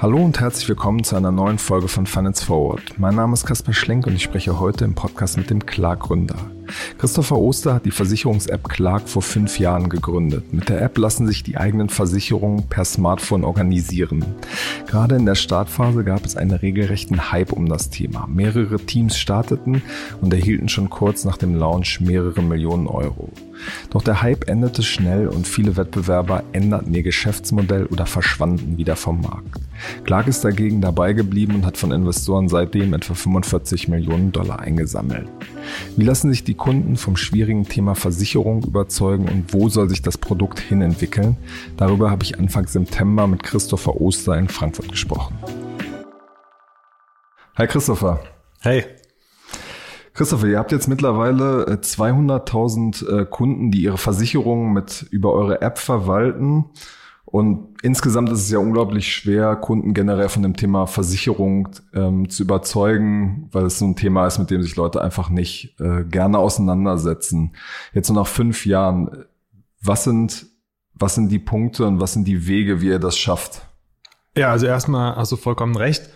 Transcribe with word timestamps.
Hallo 0.00 0.22
und 0.22 0.38
herzlich 0.38 0.68
willkommen 0.68 1.02
zu 1.02 1.16
einer 1.16 1.32
neuen 1.32 1.56
Folge 1.58 1.88
von 1.88 2.06
Finance 2.06 2.44
Forward. 2.44 2.98
Mein 2.98 3.14
Name 3.14 3.32
ist 3.32 3.46
Kaspar 3.46 3.72
Schlenk 3.72 4.06
und 4.06 4.14
ich 4.14 4.22
spreche 4.22 4.60
heute 4.60 4.84
im 4.84 4.94
Podcast 4.94 5.38
mit 5.38 5.48
dem 5.48 5.64
Clark-Gründer. 5.64 6.36
Christopher 6.98 7.38
Oster 7.38 7.74
hat 7.74 7.84
die 7.84 7.90
Versicherungs-App 7.90 8.68
Clark 8.68 9.08
vor 9.08 9.22
fünf 9.22 9.58
Jahren 9.58 9.88
gegründet. 9.88 10.52
Mit 10.52 10.68
der 10.68 10.82
App 10.82 10.98
lassen 10.98 11.26
sich 11.26 11.42
die 11.42 11.56
eigenen 11.56 11.88
Versicherungen 11.88 12.68
per 12.68 12.84
Smartphone 12.84 13.44
organisieren. 13.44 14.24
Gerade 14.86 15.16
in 15.16 15.26
der 15.26 15.34
Startphase 15.34 16.04
gab 16.04 16.24
es 16.24 16.36
einen 16.36 16.52
regelrechten 16.52 17.32
Hype 17.32 17.52
um 17.52 17.68
das 17.68 17.90
Thema. 17.90 18.26
Mehrere 18.26 18.78
Teams 18.78 19.18
starteten 19.18 19.82
und 20.20 20.32
erhielten 20.32 20.68
schon 20.68 20.90
kurz 20.90 21.24
nach 21.24 21.36
dem 21.36 21.54
Launch 21.54 22.00
mehrere 22.00 22.42
Millionen 22.42 22.86
Euro. 22.86 23.30
Doch 23.90 24.02
der 24.02 24.22
Hype 24.22 24.48
endete 24.48 24.82
schnell 24.82 25.28
und 25.28 25.46
viele 25.46 25.76
Wettbewerber 25.76 26.42
änderten 26.52 26.94
ihr 26.94 27.02
Geschäftsmodell 27.02 27.86
oder 27.86 28.06
verschwanden 28.06 28.78
wieder 28.78 28.96
vom 28.96 29.20
Markt. 29.20 29.60
Clark 30.04 30.26
ist 30.28 30.44
dagegen 30.44 30.80
dabei 30.80 31.12
geblieben 31.12 31.56
und 31.56 31.66
hat 31.66 31.76
von 31.76 31.92
Investoren 31.92 32.48
seitdem 32.48 32.94
etwa 32.94 33.14
45 33.14 33.88
Millionen 33.88 34.32
Dollar 34.32 34.60
eingesammelt. 34.60 35.28
Wie 35.96 36.04
lassen 36.04 36.30
sich 36.30 36.44
die 36.44 36.54
Kunden 36.54 36.96
vom 36.96 37.16
schwierigen 37.16 37.68
Thema 37.68 37.94
Versicherung 37.94 38.64
überzeugen 38.64 39.28
und 39.28 39.52
wo 39.52 39.68
soll 39.68 39.88
sich 39.88 40.02
das 40.02 40.18
Produkt 40.18 40.60
hin 40.60 40.82
entwickeln? 40.82 41.36
Darüber 41.76 42.10
habe 42.10 42.24
ich 42.24 42.38
Anfang 42.38 42.66
September 42.66 43.26
mit 43.26 43.42
Christopher 43.42 44.00
Oster 44.00 44.36
in 44.36 44.48
Frankfurt 44.48 44.90
gesprochen. 44.90 45.38
Hi 47.56 47.66
Christopher. 47.66 48.20
Hey. 48.60 48.84
Christopher, 50.14 50.46
ihr 50.46 50.58
habt 50.58 50.72
jetzt 50.72 50.88
mittlerweile 50.88 51.66
200.000 51.66 53.06
äh, 53.06 53.22
äh, 53.22 53.26
Kunden, 53.26 53.70
die 53.70 53.82
ihre 53.82 53.98
Versicherungen 53.98 54.72
mit 54.72 55.06
über 55.10 55.32
eure 55.32 55.60
App 55.60 55.78
verwalten. 55.78 56.66
Und 57.24 57.74
insgesamt 57.82 58.30
ist 58.30 58.40
es 58.40 58.50
ja 58.50 58.58
unglaublich 58.58 59.12
schwer, 59.12 59.56
Kunden 59.56 59.94
generell 59.94 60.28
von 60.28 60.42
dem 60.42 60.56
Thema 60.56 60.86
Versicherung 60.86 61.68
ähm, 61.94 62.28
zu 62.28 62.42
überzeugen, 62.42 63.48
weil 63.50 63.64
es 63.64 63.78
so 63.78 63.86
ein 63.86 63.96
Thema 63.96 64.26
ist, 64.26 64.38
mit 64.38 64.50
dem 64.50 64.62
sich 64.62 64.76
Leute 64.76 65.02
einfach 65.02 65.30
nicht 65.30 65.74
äh, 65.80 66.04
gerne 66.04 66.38
auseinandersetzen. 66.38 67.54
Jetzt 67.92 68.08
so 68.08 68.14
nach 68.14 68.26
fünf 68.26 68.66
Jahren, 68.66 69.24
was 69.82 70.04
sind, 70.04 70.46
was 70.92 71.14
sind 71.14 71.30
die 71.30 71.38
Punkte 71.38 71.86
und 71.86 72.00
was 72.00 72.12
sind 72.12 72.28
die 72.28 72.46
Wege, 72.46 72.80
wie 72.80 72.88
ihr 72.88 72.98
das 72.98 73.18
schafft? 73.18 73.62
Ja, 74.36 74.50
also 74.50 74.66
erstmal 74.66 75.16
hast 75.16 75.32
du 75.32 75.36
vollkommen 75.36 75.76
recht. 75.76 76.10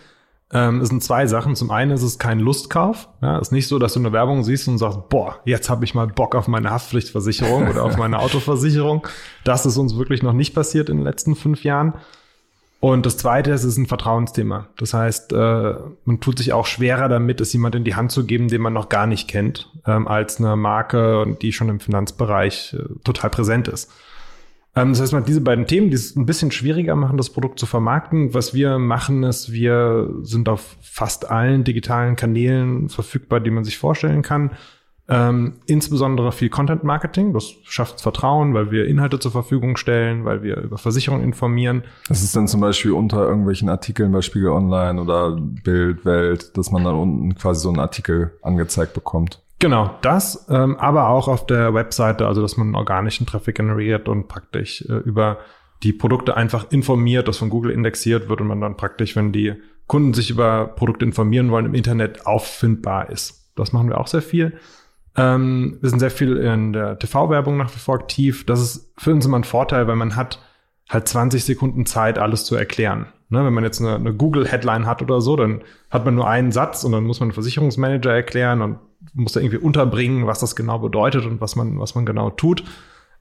Ähm, 0.51 0.81
es 0.81 0.89
sind 0.89 1.03
zwei 1.03 1.27
Sachen. 1.27 1.55
Zum 1.55 1.69
einen 1.69 1.91
ist 1.91 2.01
es 2.01 2.17
kein 2.17 2.39
Lustkauf. 2.39 3.07
Ja, 3.21 3.37
es 3.37 3.49
ist 3.49 3.51
nicht 3.51 3.67
so, 3.67 3.77
dass 3.77 3.93
du 3.93 3.99
eine 3.99 4.11
Werbung 4.11 4.43
siehst 4.43 4.67
und 4.67 4.79
sagst, 4.79 5.09
boah, 5.09 5.39
jetzt 5.45 5.69
habe 5.69 5.85
ich 5.85 5.93
mal 5.93 6.07
Bock 6.07 6.35
auf 6.35 6.47
meine 6.47 6.71
Haftpflichtversicherung 6.71 7.67
oder 7.67 7.83
auf 7.83 7.97
meine 7.97 8.19
Autoversicherung. 8.19 9.07
Das 9.43 9.65
ist 9.65 9.77
uns 9.77 9.97
wirklich 9.97 10.23
noch 10.23 10.33
nicht 10.33 10.55
passiert 10.55 10.89
in 10.89 10.97
den 10.97 11.05
letzten 11.05 11.35
fünf 11.35 11.63
Jahren. 11.63 11.93
Und 12.81 13.05
das 13.05 13.17
zweite 13.17 13.51
ist, 13.51 13.63
es 13.63 13.73
ist 13.73 13.77
ein 13.77 13.87
Vertrauensthema. 13.87 14.67
Das 14.77 14.93
heißt, 14.93 15.33
äh, 15.33 15.75
man 16.05 16.19
tut 16.21 16.37
sich 16.37 16.53
auch 16.53 16.65
schwerer 16.65 17.09
damit, 17.09 17.41
es 17.41 17.51
jemand 17.51 17.75
in 17.75 17.83
die 17.83 17.95
Hand 17.95 18.11
zu 18.11 18.25
geben, 18.25 18.47
den 18.47 18.61
man 18.61 18.71
noch 18.71 18.87
gar 18.87 19.05
nicht 19.05 19.27
kennt, 19.27 19.69
ähm, 19.85 20.07
als 20.07 20.39
eine 20.39 20.55
Marke, 20.55 21.37
die 21.41 21.51
schon 21.51 21.67
im 21.67 21.81
Finanzbereich 21.81 22.73
äh, 22.79 22.83
total 23.03 23.29
präsent 23.31 23.67
ist. 23.67 23.91
Ähm, 24.81 24.89
das 24.89 25.01
heißt, 25.01 25.13
man 25.13 25.21
hat 25.21 25.29
diese 25.29 25.41
beiden 25.41 25.65
Themen, 25.65 25.89
die 25.89 25.95
es 25.95 26.15
ein 26.15 26.25
bisschen 26.25 26.51
schwieriger 26.51 26.95
machen, 26.95 27.17
das 27.17 27.29
Produkt 27.29 27.59
zu 27.59 27.65
vermarkten. 27.65 28.33
Was 28.33 28.53
wir 28.53 28.79
machen, 28.79 29.23
ist, 29.23 29.51
wir 29.51 30.09
sind 30.21 30.49
auf 30.49 30.77
fast 30.81 31.29
allen 31.29 31.63
digitalen 31.63 32.15
Kanälen 32.15 32.89
verfügbar, 32.89 33.39
die 33.39 33.51
man 33.51 33.63
sich 33.63 33.77
vorstellen 33.77 34.21
kann. 34.21 34.51
Ähm, 35.11 35.53
insbesondere 35.65 36.31
viel 36.31 36.49
Content 36.49 36.83
Marketing. 36.83 37.33
Das 37.33 37.55
schafft 37.63 37.99
Vertrauen, 37.99 38.53
weil 38.53 38.69
wir 38.69 38.85
Inhalte 38.85 39.19
zur 39.19 39.31
Verfügung 39.31 39.75
stellen, 39.75 40.23
weil 40.23 40.43
wir 40.43 40.57
über 40.57 40.77
Versicherungen 40.77 41.23
informieren. 41.23 41.83
Das 42.07 42.21
ist 42.21 42.35
dann 42.35 42.47
zum 42.47 42.61
Beispiel 42.61 42.91
unter 42.91 43.27
irgendwelchen 43.27 43.69
Artikeln 43.69 44.11
bei 44.11 44.21
Spiegel 44.21 44.49
Online 44.49 45.01
oder 45.01 45.35
Bild, 45.35 46.05
Welt, 46.05 46.55
dass 46.57 46.69
man 46.69 46.83
dann 46.83 46.95
unten 46.95 47.33
quasi 47.33 47.61
so 47.61 47.69
einen 47.69 47.79
Artikel 47.79 48.37
angezeigt 48.43 48.93
bekommt. 48.93 49.41
Genau, 49.59 49.97
das, 50.01 50.47
ähm, 50.49 50.77
aber 50.77 51.09
auch 51.09 51.27
auf 51.27 51.45
der 51.45 51.73
Webseite, 51.73 52.25
also 52.25 52.41
dass 52.41 52.55
man 52.55 52.75
organischen 52.75 53.27
Traffic 53.27 53.55
generiert 53.55 54.07
und 54.07 54.29
praktisch 54.29 54.85
äh, 54.87 54.93
über 54.93 55.39
die 55.83 55.91
Produkte 55.91 56.37
einfach 56.37 56.71
informiert, 56.71 57.27
das 57.27 57.37
von 57.37 57.49
Google 57.49 57.71
indexiert 57.71 58.29
wird 58.29 58.39
und 58.39 58.47
man 58.47 58.61
dann 58.61 58.77
praktisch, 58.77 59.17
wenn 59.17 59.33
die 59.33 59.53
Kunden 59.87 60.13
sich 60.13 60.29
über 60.29 60.67
Produkte 60.67 61.03
informieren 61.03 61.51
wollen, 61.51 61.65
im 61.65 61.73
Internet 61.73 62.25
auffindbar 62.25 63.09
ist. 63.09 63.51
Das 63.55 63.73
machen 63.73 63.89
wir 63.89 63.99
auch 63.99 64.07
sehr 64.07 64.21
viel. 64.21 64.57
Ähm, 65.17 65.77
wir 65.81 65.89
sind 65.89 65.99
sehr 65.99 66.11
viel 66.11 66.37
in 66.37 66.71
der 66.71 66.97
TV-Werbung 66.97 67.57
nach 67.57 67.73
wie 67.73 67.79
vor 67.79 67.95
aktiv. 67.95 68.45
Das 68.45 68.61
ist 68.61 68.93
für 68.97 69.11
uns 69.11 69.25
immer 69.25 69.39
ein 69.39 69.43
Vorteil, 69.43 69.87
weil 69.87 69.95
man 69.95 70.15
hat 70.15 70.41
halt 70.87 71.07
20 71.07 71.43
Sekunden 71.43 71.85
Zeit, 71.85 72.17
alles 72.17 72.45
zu 72.45 72.55
erklären. 72.55 73.07
Ne, 73.31 73.45
wenn 73.45 73.53
man 73.53 73.63
jetzt 73.63 73.79
eine, 73.79 73.95
eine 73.95 74.13
Google-Headline 74.13 74.87
hat 74.87 75.01
oder 75.01 75.21
so, 75.21 75.35
dann 75.35 75.61
hat 75.91 76.03
man 76.05 76.15
nur 76.15 76.27
einen 76.27 76.51
Satz 76.51 76.83
und 76.83 76.93
dann 76.93 77.03
muss 77.03 77.19
man 77.19 77.27
einen 77.27 77.33
Versicherungsmanager 77.33 78.11
erklären 78.11 78.61
und 78.61 78.79
muss 79.13 79.33
da 79.33 79.39
irgendwie 79.39 79.57
unterbringen, 79.57 80.27
was 80.27 80.39
das 80.39 80.55
genau 80.55 80.79
bedeutet 80.79 81.25
und 81.25 81.41
was 81.41 81.55
man, 81.55 81.79
was 81.79 81.95
man 81.95 82.05
genau 82.05 82.29
tut. 82.29 82.63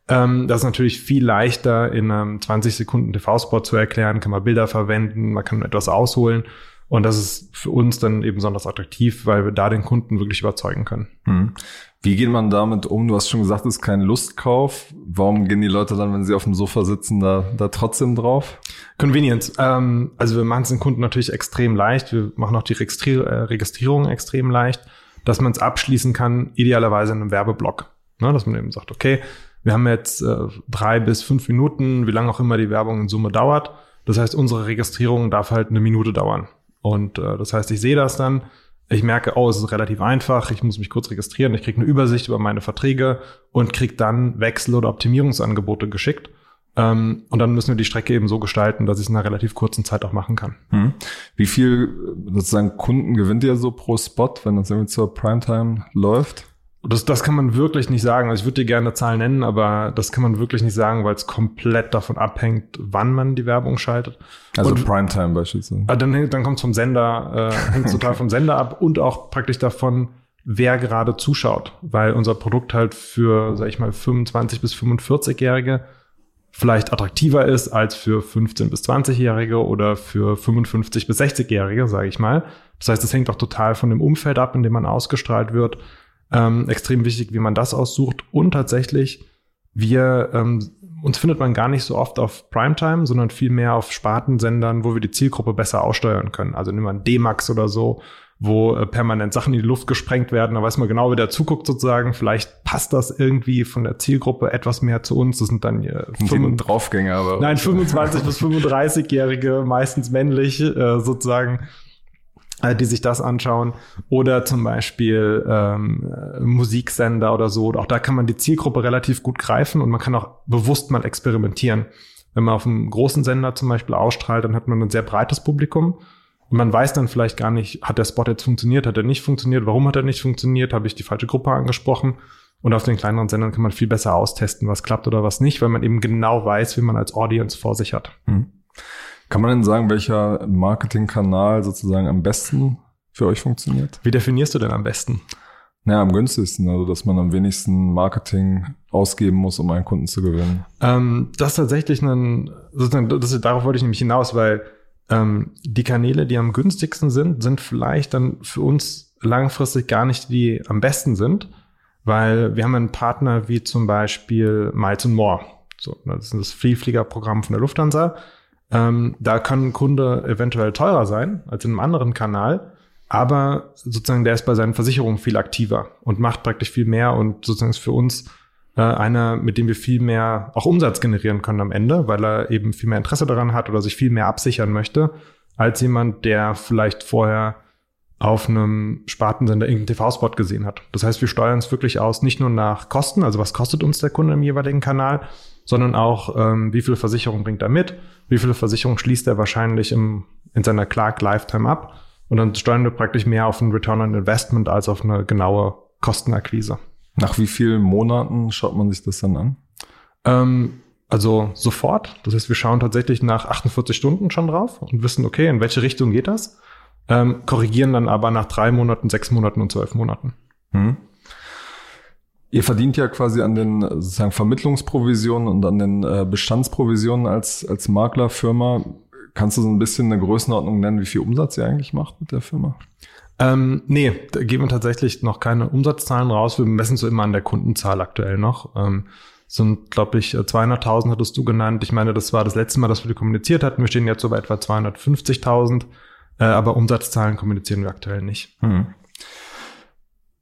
Ähm, 0.08 0.48
das 0.48 0.60
ist 0.60 0.64
natürlich 0.64 1.00
viel 1.00 1.24
leichter 1.24 1.92
in 1.92 2.10
einem 2.10 2.40
20 2.40 2.74
Sekunden 2.74 3.12
TV-Spot 3.12 3.60
zu 3.60 3.76
erklären, 3.76 4.20
kann 4.20 4.30
man 4.30 4.44
Bilder 4.44 4.66
verwenden, 4.66 5.32
man 5.32 5.44
kann 5.44 5.62
etwas 5.62 5.88
ausholen. 5.88 6.44
Und 6.88 7.02
das 7.02 7.18
ist 7.18 7.54
für 7.54 7.70
uns 7.70 7.98
dann 7.98 8.22
eben 8.22 8.36
besonders 8.36 8.66
attraktiv, 8.66 9.26
weil 9.26 9.44
wir 9.44 9.52
da 9.52 9.68
den 9.68 9.82
Kunden 9.82 10.18
wirklich 10.20 10.40
überzeugen 10.40 10.86
können. 10.86 11.08
Hm. 11.24 11.52
Wie 12.00 12.16
geht 12.16 12.30
man 12.30 12.48
damit 12.48 12.86
um? 12.86 13.08
Du 13.08 13.14
hast 13.14 13.28
schon 13.28 13.40
gesagt, 13.40 13.66
es 13.66 13.76
ist 13.76 13.82
kein 13.82 14.00
Lustkauf. 14.00 14.94
Warum 15.06 15.48
gehen 15.48 15.60
die 15.60 15.68
Leute 15.68 15.96
dann, 15.96 16.14
wenn 16.14 16.24
sie 16.24 16.32
auf 16.32 16.44
dem 16.44 16.54
Sofa 16.54 16.84
sitzen, 16.84 17.20
da, 17.20 17.44
da 17.58 17.68
trotzdem 17.68 18.14
drauf? 18.14 18.58
Convenience. 18.96 19.52
Ähm, 19.58 20.12
also 20.16 20.36
wir 20.36 20.44
machen 20.44 20.62
es 20.62 20.70
den 20.70 20.78
Kunden 20.78 21.02
natürlich 21.02 21.30
extrem 21.30 21.76
leicht. 21.76 22.14
Wir 22.14 22.32
machen 22.36 22.56
auch 22.56 22.62
die 22.62 22.72
äh, 22.72 23.20
Registrierung 23.20 24.08
extrem 24.08 24.50
leicht 24.50 24.80
dass 25.28 25.42
man 25.42 25.52
es 25.52 25.58
abschließen 25.58 26.14
kann, 26.14 26.52
idealerweise 26.54 27.12
in 27.12 27.20
einem 27.20 27.30
Werbeblock. 27.30 27.90
Ne, 28.20 28.32
dass 28.32 28.46
man 28.46 28.58
eben 28.58 28.72
sagt, 28.72 28.90
okay, 28.90 29.20
wir 29.62 29.74
haben 29.74 29.86
jetzt 29.86 30.22
äh, 30.22 30.36
drei 30.68 30.98
bis 30.98 31.22
fünf 31.22 31.46
Minuten, 31.48 32.06
wie 32.06 32.10
lange 32.10 32.30
auch 32.30 32.40
immer 32.40 32.56
die 32.56 32.70
Werbung 32.70 33.02
in 33.02 33.08
Summe 33.08 33.30
dauert. 33.30 33.70
Das 34.06 34.16
heißt, 34.16 34.34
unsere 34.34 34.66
Registrierung 34.66 35.30
darf 35.30 35.50
halt 35.50 35.68
eine 35.68 35.80
Minute 35.80 36.12
dauern. 36.14 36.48
Und 36.80 37.18
äh, 37.18 37.36
das 37.36 37.52
heißt, 37.52 37.70
ich 37.70 37.80
sehe 37.80 37.94
das 37.94 38.16
dann, 38.16 38.42
ich 38.88 39.02
merke, 39.02 39.34
oh, 39.36 39.50
es 39.50 39.58
ist 39.58 39.70
relativ 39.70 40.00
einfach, 40.00 40.50
ich 40.50 40.62
muss 40.62 40.78
mich 40.78 40.88
kurz 40.88 41.10
registrieren, 41.10 41.52
ich 41.52 41.62
kriege 41.62 41.78
eine 41.78 41.86
Übersicht 41.86 42.26
über 42.28 42.38
meine 42.38 42.62
Verträge 42.62 43.20
und 43.52 43.74
kriege 43.74 43.94
dann 43.94 44.40
Wechsel- 44.40 44.76
oder 44.76 44.88
Optimierungsangebote 44.88 45.90
geschickt. 45.90 46.30
Ähm, 46.78 47.24
und 47.28 47.40
dann 47.40 47.54
müssen 47.54 47.68
wir 47.68 47.74
die 47.74 47.84
Strecke 47.84 48.14
eben 48.14 48.28
so 48.28 48.38
gestalten, 48.38 48.86
dass 48.86 48.98
ich 48.98 49.06
es 49.06 49.10
in 49.10 49.16
einer 49.16 49.24
relativ 49.24 49.54
kurzen 49.54 49.84
Zeit 49.84 50.04
auch 50.04 50.12
machen 50.12 50.36
kann. 50.36 50.54
Hm. 50.70 50.92
Wie 51.34 51.46
viel 51.46 52.16
sozusagen 52.32 52.76
Kunden 52.76 53.14
gewinnt 53.14 53.42
ihr 53.42 53.56
so 53.56 53.72
pro 53.72 53.96
Spot, 53.96 54.32
wenn 54.44 54.56
das 54.56 54.70
irgendwie 54.70 54.86
zur 54.86 55.12
Primetime 55.12 55.84
läuft? 55.92 56.46
Das, 56.84 57.04
das 57.04 57.24
kann 57.24 57.34
man 57.34 57.56
wirklich 57.56 57.90
nicht 57.90 58.02
sagen. 58.02 58.30
Also 58.30 58.42
ich 58.42 58.46
würde 58.46 58.62
dir 58.62 58.66
gerne 58.66 58.86
eine 58.86 58.94
Zahl 58.94 59.18
nennen, 59.18 59.42
aber 59.42 59.92
das 59.92 60.12
kann 60.12 60.22
man 60.22 60.38
wirklich 60.38 60.62
nicht 60.62 60.74
sagen, 60.74 61.04
weil 61.04 61.16
es 61.16 61.26
komplett 61.26 61.92
davon 61.92 62.16
abhängt, 62.16 62.78
wann 62.78 63.12
man 63.12 63.34
die 63.34 63.44
Werbung 63.44 63.78
schaltet. 63.78 64.16
Also 64.56 64.70
und, 64.70 64.84
Primetime 64.84 65.34
beispielsweise. 65.34 65.82
Ah, 65.88 65.96
dann, 65.96 66.30
dann 66.30 66.42
kommt 66.44 66.58
es 66.58 66.60
vom 66.60 66.74
Sender, 66.74 67.50
äh, 67.52 67.72
hängt 67.72 67.90
total 67.90 68.14
vom 68.14 68.30
Sender 68.30 68.56
ab 68.56 68.80
und 68.80 69.00
auch 69.00 69.30
praktisch 69.30 69.58
davon, 69.58 70.10
wer 70.44 70.78
gerade 70.78 71.16
zuschaut, 71.16 71.72
weil 71.82 72.12
unser 72.12 72.36
Produkt 72.36 72.72
halt 72.72 72.94
für, 72.94 73.56
sag 73.56 73.66
ich 73.66 73.80
mal, 73.80 73.90
25 73.90 74.60
bis 74.60 74.74
45-Jährige 74.74 75.80
vielleicht 76.58 76.92
attraktiver 76.92 77.46
ist 77.46 77.68
als 77.68 77.94
für 77.94 78.20
15 78.20 78.68
bis 78.68 78.82
20-Jährige 78.82 79.64
oder 79.64 79.94
für 79.94 80.36
55 80.36 81.06
bis 81.06 81.20
60-Jährige, 81.20 81.86
sage 81.86 82.08
ich 82.08 82.18
mal. 82.18 82.46
Das 82.80 82.88
heißt, 82.88 83.04
es 83.04 83.12
hängt 83.12 83.30
auch 83.30 83.36
total 83.36 83.76
von 83.76 83.90
dem 83.90 84.00
Umfeld 84.00 84.40
ab, 84.40 84.56
in 84.56 84.64
dem 84.64 84.72
man 84.72 84.84
ausgestrahlt 84.84 85.52
wird. 85.52 85.78
Ähm, 86.32 86.68
extrem 86.68 87.04
wichtig, 87.04 87.32
wie 87.32 87.38
man 87.38 87.54
das 87.54 87.74
aussucht. 87.74 88.24
Und 88.32 88.50
tatsächlich, 88.50 89.24
wir 89.72 90.30
ähm, 90.32 90.68
uns 91.02 91.18
findet 91.18 91.38
man 91.38 91.54
gar 91.54 91.68
nicht 91.68 91.84
so 91.84 91.96
oft 91.96 92.18
auf 92.18 92.50
Primetime, 92.50 93.06
sondern 93.06 93.30
vielmehr 93.30 93.74
auf 93.74 93.92
Spartensendern, 93.92 94.84
wo 94.84 94.94
wir 94.94 95.00
die 95.00 95.10
Zielgruppe 95.10 95.54
besser 95.54 95.84
aussteuern 95.84 96.32
können. 96.32 96.54
Also 96.54 96.70
nehmen 96.72 96.84
wir 96.84 96.90
einen 96.90 97.04
D-Max 97.04 97.50
oder 97.50 97.68
so, 97.68 98.00
wo 98.40 98.76
äh, 98.76 98.86
permanent 98.86 99.32
Sachen 99.32 99.52
in 99.54 99.60
die 99.60 99.66
Luft 99.66 99.86
gesprengt 99.86 100.32
werden. 100.32 100.54
Da 100.54 100.62
weiß 100.62 100.78
man 100.78 100.88
genau, 100.88 101.10
wer 101.10 101.16
da 101.16 101.28
zuguckt 101.28 101.66
sozusagen. 101.66 102.14
Vielleicht 102.14 102.64
passt 102.64 102.92
das 102.92 103.10
irgendwie 103.10 103.64
von 103.64 103.84
der 103.84 103.98
Zielgruppe 103.98 104.52
etwas 104.52 104.82
mehr 104.82 105.02
zu 105.02 105.16
uns. 105.18 105.38
Das 105.38 105.48
sind 105.48 105.64
dann 105.64 105.84
äh, 105.84 106.04
fünf, 106.26 106.56
Draufgänger, 106.56 107.16
aber 107.16 107.40
nein 107.40 107.56
25 107.56 108.22
bis 108.22 108.40
35-Jährige, 108.40 109.64
meistens 109.66 110.10
männlich 110.10 110.60
äh, 110.60 111.00
sozusagen 111.00 111.60
die 112.62 112.84
sich 112.84 113.00
das 113.00 113.20
anschauen 113.20 113.74
oder 114.08 114.44
zum 114.44 114.64
Beispiel 114.64 115.44
ähm, 115.48 116.12
Musiksender 116.40 117.32
oder 117.32 117.48
so. 117.48 117.72
Auch 117.74 117.86
da 117.86 117.98
kann 117.98 118.14
man 118.14 118.26
die 118.26 118.36
Zielgruppe 118.36 118.82
relativ 118.82 119.22
gut 119.22 119.38
greifen 119.38 119.80
und 119.80 119.90
man 119.90 120.00
kann 120.00 120.14
auch 120.14 120.30
bewusst 120.46 120.90
mal 120.90 121.04
experimentieren. 121.04 121.86
Wenn 122.34 122.44
man 122.44 122.54
auf 122.54 122.66
einem 122.66 122.90
großen 122.90 123.24
Sender 123.24 123.54
zum 123.54 123.68
Beispiel 123.68 123.94
ausstrahlt, 123.94 124.44
dann 124.44 124.54
hat 124.54 124.68
man 124.68 124.82
ein 124.82 124.90
sehr 124.90 125.02
breites 125.02 125.42
Publikum 125.42 125.98
und 126.50 126.56
man 126.56 126.72
weiß 126.72 126.94
dann 126.94 127.08
vielleicht 127.08 127.36
gar 127.36 127.50
nicht, 127.50 127.82
hat 127.82 127.98
der 127.98 128.04
Spot 128.04 128.24
jetzt 128.26 128.42
funktioniert, 128.42 128.86
hat 128.86 128.96
er 128.96 129.02
nicht 129.02 129.22
funktioniert, 129.22 129.66
warum 129.66 129.86
hat 129.86 129.96
er 129.96 130.02
nicht 130.02 130.22
funktioniert, 130.22 130.72
habe 130.72 130.86
ich 130.86 130.94
die 130.94 131.02
falsche 131.02 131.26
Gruppe 131.26 131.50
angesprochen. 131.50 132.14
Und 132.60 132.74
auf 132.74 132.82
den 132.82 132.96
kleineren 132.96 133.28
Sendern 133.28 133.52
kann 133.52 133.62
man 133.62 133.70
viel 133.70 133.86
besser 133.86 134.16
austesten, 134.16 134.66
was 134.66 134.82
klappt 134.82 135.06
oder 135.06 135.22
was 135.22 135.40
nicht, 135.40 135.62
weil 135.62 135.68
man 135.68 135.84
eben 135.84 136.00
genau 136.00 136.44
weiß, 136.44 136.76
wie 136.76 136.80
man 136.80 136.96
als 136.96 137.14
Audience 137.14 137.56
vor 137.56 137.76
sich 137.76 137.94
hat. 137.94 138.10
Mhm. 138.26 138.52
Kann 139.28 139.42
man 139.42 139.50
denn 139.50 139.64
sagen, 139.64 139.90
welcher 139.90 140.46
Marketingkanal 140.46 141.62
sozusagen 141.62 142.06
am 142.06 142.22
besten 142.22 142.78
für 143.12 143.26
euch 143.26 143.40
funktioniert? 143.40 144.00
Wie 144.02 144.10
definierst 144.10 144.54
du 144.54 144.58
denn 144.58 144.70
am 144.70 144.84
besten? 144.84 145.20
Naja, 145.84 146.02
am 146.02 146.12
günstigsten, 146.12 146.68
also 146.68 146.84
dass 146.84 147.04
man 147.04 147.18
am 147.18 147.32
wenigsten 147.32 147.92
Marketing 147.92 148.74
ausgeben 148.90 149.36
muss, 149.36 149.58
um 149.58 149.70
einen 149.70 149.84
Kunden 149.84 150.06
zu 150.06 150.22
gewinnen. 150.22 150.64
Ähm, 150.80 151.32
das 151.38 151.52
ist 151.52 151.56
tatsächlich 151.56 152.02
ein, 152.02 152.50
sozusagen, 152.72 153.08
das, 153.08 153.40
darauf 153.40 153.64
wollte 153.64 153.78
ich 153.78 153.82
nämlich 153.82 153.98
hinaus, 153.98 154.34
weil 154.34 154.62
ähm, 155.08 155.52
die 155.64 155.84
Kanäle, 155.84 156.26
die 156.26 156.36
am 156.36 156.52
günstigsten 156.52 157.10
sind, 157.10 157.42
sind 157.42 157.60
vielleicht 157.60 158.14
dann 158.14 158.38
für 158.42 158.60
uns 158.60 159.14
langfristig 159.20 159.88
gar 159.88 160.04
nicht 160.04 160.28
die 160.28 160.62
am 160.68 160.80
besten 160.80 161.16
sind, 161.16 161.48
weil 162.04 162.54
wir 162.56 162.64
haben 162.64 162.74
einen 162.74 162.92
Partner 162.92 163.48
wie 163.48 163.62
zum 163.62 163.86
Beispiel 163.86 164.70
Miles 164.74 165.06
More. 165.06 165.40
So, 165.80 165.96
das 166.04 166.26
ist 166.26 166.34
das 166.34 166.52
Freeflieger-Programm 166.52 167.44
von 167.44 167.54
der 167.54 167.60
Lufthansa. 167.60 168.16
Ähm, 168.70 169.16
da 169.18 169.38
kann 169.38 169.68
ein 169.68 169.72
Kunde 169.72 170.24
eventuell 170.26 170.72
teurer 170.72 171.06
sein 171.06 171.42
als 171.46 171.64
in 171.64 171.72
einem 171.72 171.80
anderen 171.80 172.14
Kanal, 172.14 172.72
aber 173.08 173.72
sozusagen 173.74 174.24
der 174.24 174.34
ist 174.34 174.44
bei 174.44 174.54
seinen 174.54 174.74
Versicherungen 174.74 175.18
viel 175.18 175.36
aktiver 175.36 175.92
und 176.02 176.18
macht 176.18 176.42
praktisch 176.42 176.70
viel 176.70 176.84
mehr 176.84 177.14
und 177.14 177.46
sozusagen 177.46 177.70
ist 177.70 177.78
für 177.78 177.92
uns 177.92 178.26
äh, 178.76 178.82
einer, 178.82 179.36
mit 179.36 179.56
dem 179.56 179.68
wir 179.68 179.74
viel 179.74 180.00
mehr 180.00 180.52
auch 180.54 180.66
Umsatz 180.66 181.00
generieren 181.00 181.40
können 181.40 181.60
am 181.60 181.72
Ende, 181.72 182.06
weil 182.08 182.22
er 182.24 182.50
eben 182.50 182.74
viel 182.74 182.90
mehr 182.90 182.98
Interesse 182.98 183.26
daran 183.26 183.54
hat 183.54 183.70
oder 183.70 183.80
sich 183.80 183.96
viel 183.96 184.10
mehr 184.10 184.26
absichern 184.26 184.70
möchte, 184.70 185.10
als 185.56 185.80
jemand, 185.80 186.24
der 186.26 186.54
vielleicht 186.54 187.02
vorher 187.02 187.56
auf 188.18 188.48
einem 188.48 189.04
Spartensender 189.06 189.66
irgendeinen 189.66 189.96
TV-Spot 189.96 190.30
gesehen 190.30 190.66
hat. 190.66 190.82
Das 190.92 191.04
heißt, 191.04 191.20
wir 191.20 191.28
steuern 191.28 191.58
es 191.58 191.70
wirklich 191.70 192.00
aus, 192.00 192.22
nicht 192.22 192.40
nur 192.40 192.50
nach 192.50 192.88
Kosten, 192.88 193.22
also 193.22 193.38
was 193.38 193.54
kostet 193.54 193.82
uns 193.82 193.98
der 193.98 194.10
Kunde 194.10 194.34
im 194.34 194.42
jeweiligen 194.42 194.80
Kanal, 194.80 195.20
sondern 195.68 195.94
auch, 195.94 196.34
ähm, 196.36 196.72
wie 196.72 196.80
viele 196.80 196.96
Versicherungen 196.96 197.44
bringt 197.44 197.62
er 197.62 197.68
mit, 197.68 197.94
wie 198.28 198.38
viele 198.38 198.54
Versicherungen 198.54 198.98
schließt 198.98 199.26
er 199.26 199.36
wahrscheinlich 199.36 199.92
im, 199.92 200.24
in 200.54 200.64
seiner 200.64 200.86
Clark 200.86 201.20
Lifetime 201.20 201.68
ab. 201.68 201.94
Und 202.28 202.36
dann 202.38 202.54
steuern 202.54 202.84
wir 202.84 202.90
praktisch 202.90 203.26
mehr 203.26 203.46
auf 203.46 203.60
ein 203.60 203.72
Return 203.72 204.00
on 204.00 204.14
Investment 204.14 204.68
als 204.68 204.88
auf 204.88 205.02
eine 205.02 205.24
genaue 205.24 205.74
Kostenakquise. 206.00 206.78
Nach 207.16 207.38
wie 207.38 207.46
vielen 207.46 207.82
Monaten 207.82 208.50
schaut 208.52 208.76
man 208.76 208.90
sich 208.90 209.02
das 209.02 209.20
dann 209.20 209.36
an? 209.36 209.56
Ähm, 210.24 210.80
also 211.08 211.50
sofort. 211.54 212.16
Das 212.24 212.34
heißt, 212.34 212.48
wir 212.48 212.56
schauen 212.56 212.80
tatsächlich 212.80 213.22
nach 213.22 213.46
48 213.46 213.96
Stunden 213.96 214.30
schon 214.30 214.46
drauf 214.46 214.82
und 214.82 215.02
wissen, 215.02 215.24
okay, 215.24 215.48
in 215.48 215.60
welche 215.60 215.82
Richtung 215.82 216.10
geht 216.10 216.28
das? 216.28 216.58
ähm, 217.08 217.42
korrigieren 217.46 217.92
dann 217.92 218.08
aber 218.08 218.30
nach 218.30 218.44
drei 218.44 218.70
Monaten, 218.70 219.10
sechs 219.10 219.30
Monaten 219.30 219.60
und 219.60 219.72
zwölf 219.72 219.94
Monaten. 219.94 220.34
Hm. 220.72 220.96
Ihr 222.50 222.64
verdient 222.64 222.96
ja 222.96 223.08
quasi 223.08 223.42
an 223.42 223.54
den 223.54 223.82
sozusagen 223.82 224.32
Vermittlungsprovisionen 224.32 225.48
und 225.48 225.64
an 225.66 225.78
den 225.78 226.02
äh, 226.02 226.26
Bestandsprovisionen 226.28 227.26
als, 227.26 227.66
als 227.66 227.88
Maklerfirma. 227.88 228.84
Kannst 229.34 229.58
du 229.58 229.62
so 229.62 229.68
ein 229.68 229.78
bisschen 229.78 230.10
eine 230.10 230.20
Größenordnung 230.20 230.80
nennen, 230.80 231.00
wie 231.00 231.06
viel 231.06 231.20
Umsatz 231.20 231.58
ihr 231.58 231.66
eigentlich 231.66 231.92
macht 231.92 232.20
mit 232.20 232.32
der 232.32 232.40
Firma? 232.40 232.76
Ähm, 233.38 233.82
nee, 233.86 234.12
da 234.32 234.42
geben 234.42 234.64
wir 234.64 234.68
tatsächlich 234.68 235.22
noch 235.22 235.40
keine 235.40 235.68
Umsatzzahlen 235.68 236.30
raus. 236.30 236.58
Wir 236.58 236.66
messen 236.66 236.96
so 236.96 237.06
immer 237.06 237.22
an 237.22 237.32
der 237.32 237.42
Kundenzahl 237.42 238.00
aktuell 238.00 238.38
noch. 238.38 238.74
Ähm, 238.74 239.04
sind, 239.46 239.90
glaube 239.90 240.18
ich, 240.18 240.34
200.000 240.34 241.10
hattest 241.10 241.36
du 241.36 241.44
genannt. 241.44 241.82
Ich 241.84 241.92
meine, 241.92 242.12
das 242.12 242.32
war 242.32 242.44
das 242.44 242.54
letzte 242.54 242.80
Mal, 242.80 242.88
dass 242.88 243.04
wir 243.04 243.08
die 243.08 243.14
kommuniziert 243.14 243.62
hatten. 243.62 243.80
Wir 243.80 243.88
stehen 243.88 244.06
jetzt 244.06 244.22
so 244.22 244.28
bei 244.28 244.38
etwa 244.38 244.54
250.000. 244.54 245.84
Äh, 246.38 246.44
aber 246.44 246.76
Umsatzzahlen 246.76 247.36
kommunizieren 247.36 247.82
wir 247.82 247.90
aktuell 247.90 248.22
nicht. 248.22 248.56
Hm. 248.60 248.86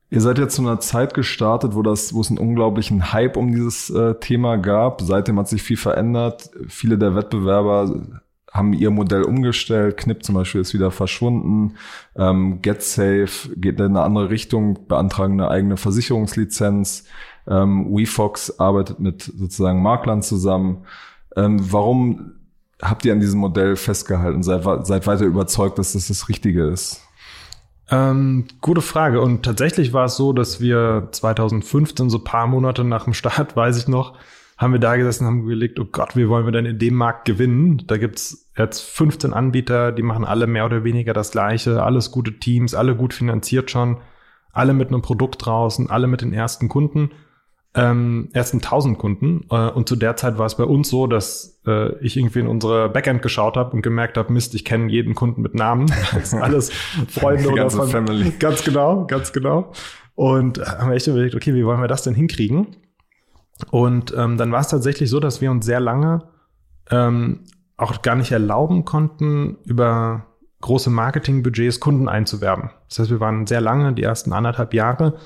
Ihr 0.08 0.20
seid 0.20 0.38
jetzt 0.38 0.54
zu 0.54 0.62
einer 0.62 0.78
Zeit 0.78 1.14
gestartet, 1.14 1.74
wo 1.74 1.82
das, 1.82 2.14
wo 2.14 2.20
es 2.20 2.28
einen 2.28 2.38
unglaublichen 2.38 3.12
Hype 3.12 3.36
um 3.36 3.52
dieses 3.52 3.90
äh, 3.90 4.14
Thema 4.14 4.56
gab. 4.56 5.00
Seitdem 5.00 5.38
hat 5.38 5.48
sich 5.48 5.62
viel 5.62 5.76
verändert. 5.76 6.50
Viele 6.68 6.96
der 6.96 7.16
Wettbewerber 7.16 8.06
haben 8.52 8.72
ihr 8.72 8.90
Modell 8.90 9.22
umgestellt. 9.22 9.96
Knipp 9.96 10.24
zum 10.24 10.36
Beispiel 10.36 10.60
ist 10.60 10.74
wieder 10.74 10.92
verschwunden. 10.92 11.74
Ähm, 12.16 12.62
GetSafe 12.62 13.54
geht 13.56 13.80
in 13.80 13.86
eine 13.86 14.02
andere 14.02 14.30
Richtung, 14.30 14.86
beantragen 14.86 15.40
eine 15.40 15.50
eigene 15.50 15.76
Versicherungslizenz. 15.76 17.04
Ähm, 17.48 17.86
WeFox 17.90 18.60
arbeitet 18.60 19.00
mit 19.00 19.22
sozusagen 19.22 19.82
Maklern 19.82 20.22
zusammen. 20.22 20.84
Ähm, 21.36 21.58
warum 21.70 22.32
habt 22.80 23.04
ihr 23.04 23.12
an 23.12 23.20
diesem 23.20 23.40
Modell 23.40 23.74
festgehalten? 23.74 24.44
Seid, 24.44 24.64
seid 24.86 25.06
weiter 25.06 25.24
überzeugt, 25.24 25.78
dass 25.78 25.92
das 25.92 26.08
das 26.08 26.28
Richtige 26.28 26.64
ist? 26.66 27.02
Ähm, 27.90 28.46
gute 28.60 28.82
Frage. 28.82 29.20
Und 29.20 29.44
tatsächlich 29.44 29.92
war 29.92 30.06
es 30.06 30.16
so, 30.16 30.32
dass 30.32 30.60
wir 30.60 31.08
2015, 31.12 32.10
so 32.10 32.18
paar 32.18 32.46
Monate 32.46 32.84
nach 32.84 33.04
dem 33.04 33.14
Start, 33.14 33.56
weiß 33.56 33.78
ich 33.78 33.88
noch, 33.88 34.18
haben 34.58 34.72
wir 34.72 34.80
da 34.80 34.96
gesessen 34.96 35.24
und 35.24 35.30
haben 35.30 35.42
überlegt, 35.42 35.78
oh 35.78 35.84
Gott, 35.84 36.16
wie 36.16 36.28
wollen 36.28 36.46
wir 36.46 36.52
denn 36.52 36.64
in 36.64 36.78
dem 36.78 36.94
Markt 36.94 37.26
gewinnen? 37.26 37.82
Da 37.86 37.98
gibt's 37.98 38.50
jetzt 38.56 38.80
15 38.80 39.34
Anbieter, 39.34 39.92
die 39.92 40.02
machen 40.02 40.24
alle 40.24 40.46
mehr 40.46 40.64
oder 40.64 40.82
weniger 40.82 41.12
das 41.12 41.30
Gleiche, 41.30 41.82
alles 41.82 42.10
gute 42.10 42.38
Teams, 42.38 42.74
alle 42.74 42.96
gut 42.96 43.12
finanziert 43.12 43.70
schon, 43.70 43.98
alle 44.52 44.72
mit 44.72 44.88
einem 44.88 45.02
Produkt 45.02 45.44
draußen, 45.44 45.90
alle 45.90 46.06
mit 46.06 46.22
den 46.22 46.32
ersten 46.32 46.68
Kunden 46.68 47.10
ähm, 47.76 48.30
ersten 48.32 48.58
1000 48.58 48.98
Kunden. 48.98 49.46
Äh, 49.50 49.68
und 49.70 49.88
zu 49.88 49.96
der 49.96 50.16
Zeit 50.16 50.38
war 50.38 50.46
es 50.46 50.56
bei 50.56 50.64
uns 50.64 50.88
so, 50.88 51.06
dass 51.06 51.60
äh, 51.66 51.94
ich 51.98 52.16
irgendwie 52.16 52.40
in 52.40 52.46
unsere 52.46 52.88
Backend 52.88 53.22
geschaut 53.22 53.56
habe 53.56 53.72
und 53.72 53.82
gemerkt 53.82 54.16
habe, 54.16 54.32
Mist, 54.32 54.54
ich 54.54 54.64
kenne 54.64 54.90
jeden 54.90 55.14
Kunden 55.14 55.42
mit 55.42 55.54
Namen. 55.54 55.86
Das 56.14 56.30
sind 56.30 56.42
alles 56.42 56.72
Freunde 57.08 57.50
oder 57.50 57.68
von, 57.68 57.88
Family. 57.88 58.32
Ganz 58.38 58.64
genau, 58.64 59.06
ganz 59.06 59.32
genau. 59.32 59.72
Und 60.14 60.58
haben 60.58 60.88
wir 60.88 60.96
echt 60.96 61.06
überlegt, 61.06 61.34
okay, 61.34 61.54
wie 61.54 61.64
wollen 61.66 61.80
wir 61.80 61.88
das 61.88 62.02
denn 62.02 62.14
hinkriegen? 62.14 62.68
Und 63.70 64.14
ähm, 64.16 64.38
dann 64.38 64.50
war 64.50 64.60
es 64.60 64.68
tatsächlich 64.68 65.10
so, 65.10 65.20
dass 65.20 65.40
wir 65.40 65.50
uns 65.50 65.66
sehr 65.66 65.80
lange 65.80 66.22
ähm, 66.90 67.40
auch 67.76 68.00
gar 68.02 68.14
nicht 68.14 68.32
erlauben 68.32 68.84
konnten, 68.84 69.58
über 69.64 70.26
große 70.62 70.90
Marketingbudgets 70.90 71.80
Kunden 71.80 72.08
einzuwerben. 72.08 72.70
Das 72.88 72.98
heißt, 72.98 73.10
wir 73.10 73.20
waren 73.20 73.46
sehr 73.46 73.60
lange, 73.60 73.92
die 73.92 74.02
ersten 74.02 74.32
anderthalb 74.32 74.72
Jahre, 74.72 75.18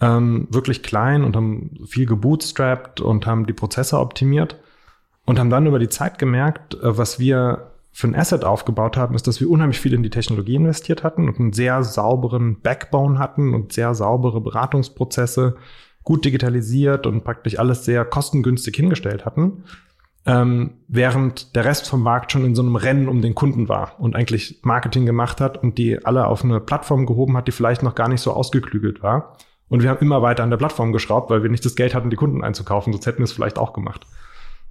ähm, 0.00 0.46
wirklich 0.50 0.82
klein 0.82 1.24
und 1.24 1.36
haben 1.36 1.78
viel 1.86 2.06
gebootstrapped 2.06 3.00
und 3.00 3.26
haben 3.26 3.46
die 3.46 3.52
Prozesse 3.52 3.98
optimiert 3.98 4.58
und 5.24 5.38
haben 5.38 5.50
dann 5.50 5.66
über 5.66 5.78
die 5.78 5.88
Zeit 5.88 6.18
gemerkt, 6.18 6.74
äh, 6.74 6.96
was 6.96 7.18
wir 7.18 7.72
für 7.90 8.06
ein 8.06 8.14
Asset 8.14 8.44
aufgebaut 8.44 8.96
haben, 8.96 9.16
ist, 9.16 9.26
dass 9.26 9.40
wir 9.40 9.50
unheimlich 9.50 9.80
viel 9.80 9.92
in 9.92 10.04
die 10.04 10.10
Technologie 10.10 10.54
investiert 10.54 11.02
hatten 11.02 11.28
und 11.28 11.40
einen 11.40 11.52
sehr 11.52 11.82
sauberen 11.82 12.60
Backbone 12.60 13.18
hatten 13.18 13.54
und 13.54 13.72
sehr 13.72 13.92
saubere 13.94 14.40
Beratungsprozesse, 14.40 15.56
gut 16.04 16.24
digitalisiert 16.24 17.06
und 17.06 17.24
praktisch 17.24 17.58
alles 17.58 17.84
sehr 17.84 18.04
kostengünstig 18.04 18.76
hingestellt 18.76 19.26
hatten, 19.26 19.64
ähm, 20.26 20.74
während 20.86 21.56
der 21.56 21.64
Rest 21.64 21.88
vom 21.88 22.02
Markt 22.02 22.30
schon 22.30 22.44
in 22.44 22.54
so 22.54 22.62
einem 22.62 22.76
Rennen 22.76 23.08
um 23.08 23.20
den 23.20 23.34
Kunden 23.34 23.68
war 23.68 23.98
und 23.98 24.14
eigentlich 24.14 24.60
Marketing 24.62 25.04
gemacht 25.04 25.40
hat 25.40 25.60
und 25.62 25.76
die 25.76 26.04
alle 26.06 26.26
auf 26.28 26.44
eine 26.44 26.60
Plattform 26.60 27.04
gehoben 27.04 27.36
hat, 27.36 27.48
die 27.48 27.52
vielleicht 27.52 27.82
noch 27.82 27.94
gar 27.94 28.08
nicht 28.08 28.20
so 28.20 28.32
ausgeklügelt 28.32 29.02
war. 29.02 29.36
Und 29.68 29.82
wir 29.82 29.90
haben 29.90 30.00
immer 30.00 30.22
weiter 30.22 30.42
an 30.42 30.50
der 30.50 30.56
Plattform 30.56 30.92
geschraubt, 30.92 31.30
weil 31.30 31.42
wir 31.42 31.50
nicht 31.50 31.64
das 31.64 31.74
Geld 31.74 31.94
hatten, 31.94 32.10
die 32.10 32.16
Kunden 32.16 32.42
einzukaufen, 32.42 32.92
sonst 32.92 33.06
hätten 33.06 33.18
wir 33.18 33.24
es 33.24 33.32
vielleicht 33.32 33.58
auch 33.58 33.72
gemacht. 33.72 34.06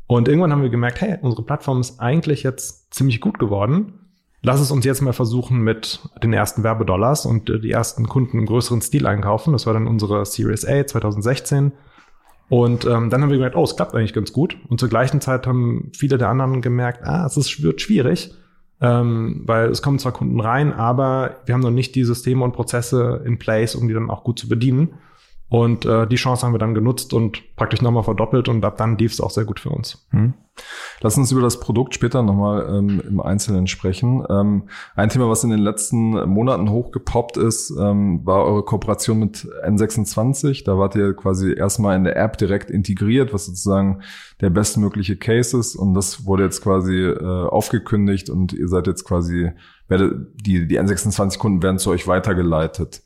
Und 0.08 0.28
irgendwann 0.28 0.52
haben 0.52 0.62
wir 0.62 0.70
gemerkt, 0.70 1.02
hey, 1.02 1.18
unsere 1.22 1.44
Plattform 1.44 1.82
ist 1.82 2.00
eigentlich 2.00 2.44
jetzt 2.44 2.94
ziemlich 2.94 3.22
gut 3.22 3.40
geworden. 3.40 3.94
Lass 4.42 4.62
es 4.62 4.72
uns 4.72 4.86
jetzt 4.86 5.02
mal 5.02 5.14
versuchen 5.14 5.62
mit 5.62 6.00
den 6.24 6.32
ersten 6.32 6.64
Werbedollars 6.64 7.26
und 7.26 7.50
äh, 7.50 7.60
die 7.60 7.72
ersten 7.72 8.08
Kunden 8.08 8.40
im 8.40 8.46
größeren 8.46 8.82
Stil 8.82 9.06
einkaufen. 9.06 9.52
Das 9.52 9.66
war 9.66 9.74
dann 9.74 9.88
unsere 9.88 10.26
Series 10.26 10.66
A 10.66 10.86
2016. 10.86 11.74
Und 12.50 12.86
ähm, 12.86 13.10
dann 13.10 13.22
haben 13.22 13.30
wir 13.30 13.38
gemerkt, 13.38 13.58
oh, 13.58 13.64
es 13.64 13.76
klappt 13.76 13.94
eigentlich 13.94 14.14
ganz 14.14 14.32
gut. 14.32 14.58
Und 14.70 14.80
zur 14.80 14.88
gleichen 14.88 15.20
Zeit 15.20 15.46
haben 15.46 15.92
viele 15.94 16.18
der 16.18 16.30
anderen 16.30 16.62
gemerkt, 16.62 17.04
ah, 17.04 17.26
es 17.26 17.62
wird 17.62 17.82
schwierig 17.82 18.34
ähm, 18.82 19.42
weil 19.46 19.70
es 19.70 19.82
kommen 19.82 20.00
zwar 20.00 20.12
Kunden 20.12 20.40
rein, 20.40 20.74
aber 20.74 21.38
wir 21.46 21.54
haben 21.54 21.62
noch 21.62 21.72
nicht 21.72 21.96
die 21.96 22.04
Systeme 22.04 22.44
und 22.44 22.54
Prozesse 22.54 23.22
in 23.26 23.40
place, 23.40 23.76
um 23.76 23.88
die 23.88 23.94
dann 23.94 24.10
auch 24.10 24.24
gut 24.24 24.40
zu 24.40 24.48
bedienen. 24.48 24.94
Und 25.50 25.86
äh, 25.86 26.06
die 26.08 26.18
Chance 26.18 26.46
haben 26.46 26.54
wir 26.54 26.60
dann 26.60 26.74
genutzt 26.74 27.14
und 27.14 27.56
praktisch 27.56 27.82
nochmal 27.82 28.04
verdoppelt 28.04 28.50
und 28.50 28.66
ab 28.66 28.78
dann 28.78 28.98
lief 28.98 29.14
es 29.14 29.22
auch 29.22 29.32
sehr 29.32 29.46
gut 29.46 29.62
für 29.62 29.70
uns. 29.70 30.06
Hm. 30.12 30.34
Lass 31.02 31.18
uns 31.18 31.32
über 31.32 31.42
das 31.42 31.60
Produkt 31.60 31.94
später 31.94 32.24
nochmal 32.24 32.68
ähm, 32.70 33.02
im 33.08 33.22
Einzelnen 33.22 33.68
sprechen. 33.68 34.26
Ähm, 34.30 34.70
ein 34.96 35.10
Thema, 35.10 35.30
was 35.30 35.44
in 35.44 35.52
den 35.52 35.60
letzten 35.60 36.12
Monaten 36.28 36.70
hochgepoppt 36.70 37.38
ist, 37.38 37.72
ähm, 37.80 38.26
war 38.26 38.44
eure 38.44 38.64
Kooperation 38.64 39.20
mit 39.20 39.48
N26. 39.66 40.66
Da 40.66 40.78
wart 40.78 40.96
ihr 40.96 41.14
quasi 41.14 41.54
erstmal 41.54 41.96
in 41.96 42.04
der 42.04 42.18
App 42.18 42.38
direkt 42.38 42.72
integriert, 42.72 43.34
was 43.34 43.46
sozusagen 43.46 44.02
der 44.42 44.50
bestmögliche 44.50 45.16
Case 45.16 45.58
ist. 45.58 45.76
Und 45.76 45.94
das 45.94 46.26
wurde 46.26 46.44
jetzt 46.44 46.62
quasi 46.62 47.04
äh, 47.04 47.48
aufgekündigt 47.48 48.30
und 48.30 48.52
ihr 48.54 48.68
seid 48.68 48.88
jetzt 48.88 49.06
quasi, 49.06 49.52
werdet, 49.88 50.14
die, 50.36 50.68
die 50.68 50.80
N26-Kunden 50.80 51.62
werden 51.62 51.78
zu 51.78 51.92
euch 51.92 52.08
weitergeleitet. 52.08 53.04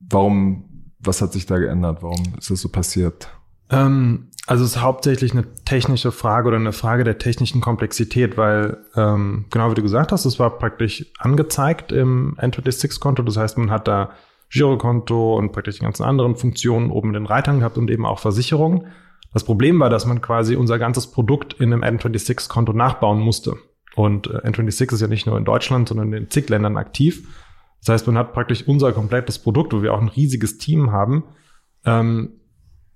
Warum 0.00 0.67
was 1.00 1.22
hat 1.22 1.32
sich 1.32 1.46
da 1.46 1.58
geändert? 1.58 2.02
Warum 2.02 2.22
ist 2.38 2.50
das 2.50 2.60
so 2.60 2.68
passiert? 2.68 3.28
Ähm, 3.70 4.28
also 4.46 4.64
es 4.64 4.70
ist 4.70 4.82
hauptsächlich 4.82 5.32
eine 5.32 5.46
technische 5.64 6.10
Frage 6.10 6.48
oder 6.48 6.56
eine 6.56 6.72
Frage 6.72 7.04
der 7.04 7.18
technischen 7.18 7.60
Komplexität, 7.60 8.36
weil 8.36 8.78
ähm, 8.96 9.44
genau 9.50 9.70
wie 9.70 9.74
du 9.74 9.82
gesagt 9.82 10.10
hast, 10.10 10.24
es 10.24 10.38
war 10.38 10.58
praktisch 10.58 11.06
angezeigt 11.18 11.92
im 11.92 12.34
N26-Konto. 12.36 13.22
Das 13.22 13.36
heißt, 13.36 13.58
man 13.58 13.70
hat 13.70 13.86
da 13.86 14.10
Girokonto 14.50 15.36
und 15.36 15.52
praktisch 15.52 15.76
die 15.76 15.84
ganzen 15.84 16.04
anderen 16.04 16.36
Funktionen 16.36 16.90
oben 16.90 17.08
in 17.08 17.14
den 17.14 17.26
Reitern 17.26 17.58
gehabt 17.58 17.76
und 17.76 17.90
eben 17.90 18.06
auch 18.06 18.18
Versicherungen. 18.18 18.86
Das 19.34 19.44
Problem 19.44 19.78
war, 19.80 19.90
dass 19.90 20.06
man 20.06 20.22
quasi 20.22 20.56
unser 20.56 20.78
ganzes 20.78 21.08
Produkt 21.08 21.54
in 21.60 21.72
einem 21.72 21.82
N26-Konto 21.82 22.72
nachbauen 22.72 23.20
musste. 23.20 23.56
Und 23.94 24.28
äh, 24.28 24.38
N26 24.38 24.94
ist 24.94 25.00
ja 25.00 25.08
nicht 25.08 25.26
nur 25.26 25.36
in 25.36 25.44
Deutschland, 25.44 25.88
sondern 25.88 26.12
in 26.12 26.30
zig 26.30 26.48
Ländern 26.48 26.76
aktiv. 26.78 27.28
Das 27.80 27.92
heißt, 27.92 28.06
man 28.06 28.18
hat 28.18 28.32
praktisch 28.32 28.66
unser 28.66 28.92
komplettes 28.92 29.38
Produkt, 29.38 29.72
wo 29.72 29.82
wir 29.82 29.94
auch 29.94 30.00
ein 30.00 30.08
riesiges 30.08 30.58
Team 30.58 30.92
haben, 30.92 31.24
ähm, 31.84 32.32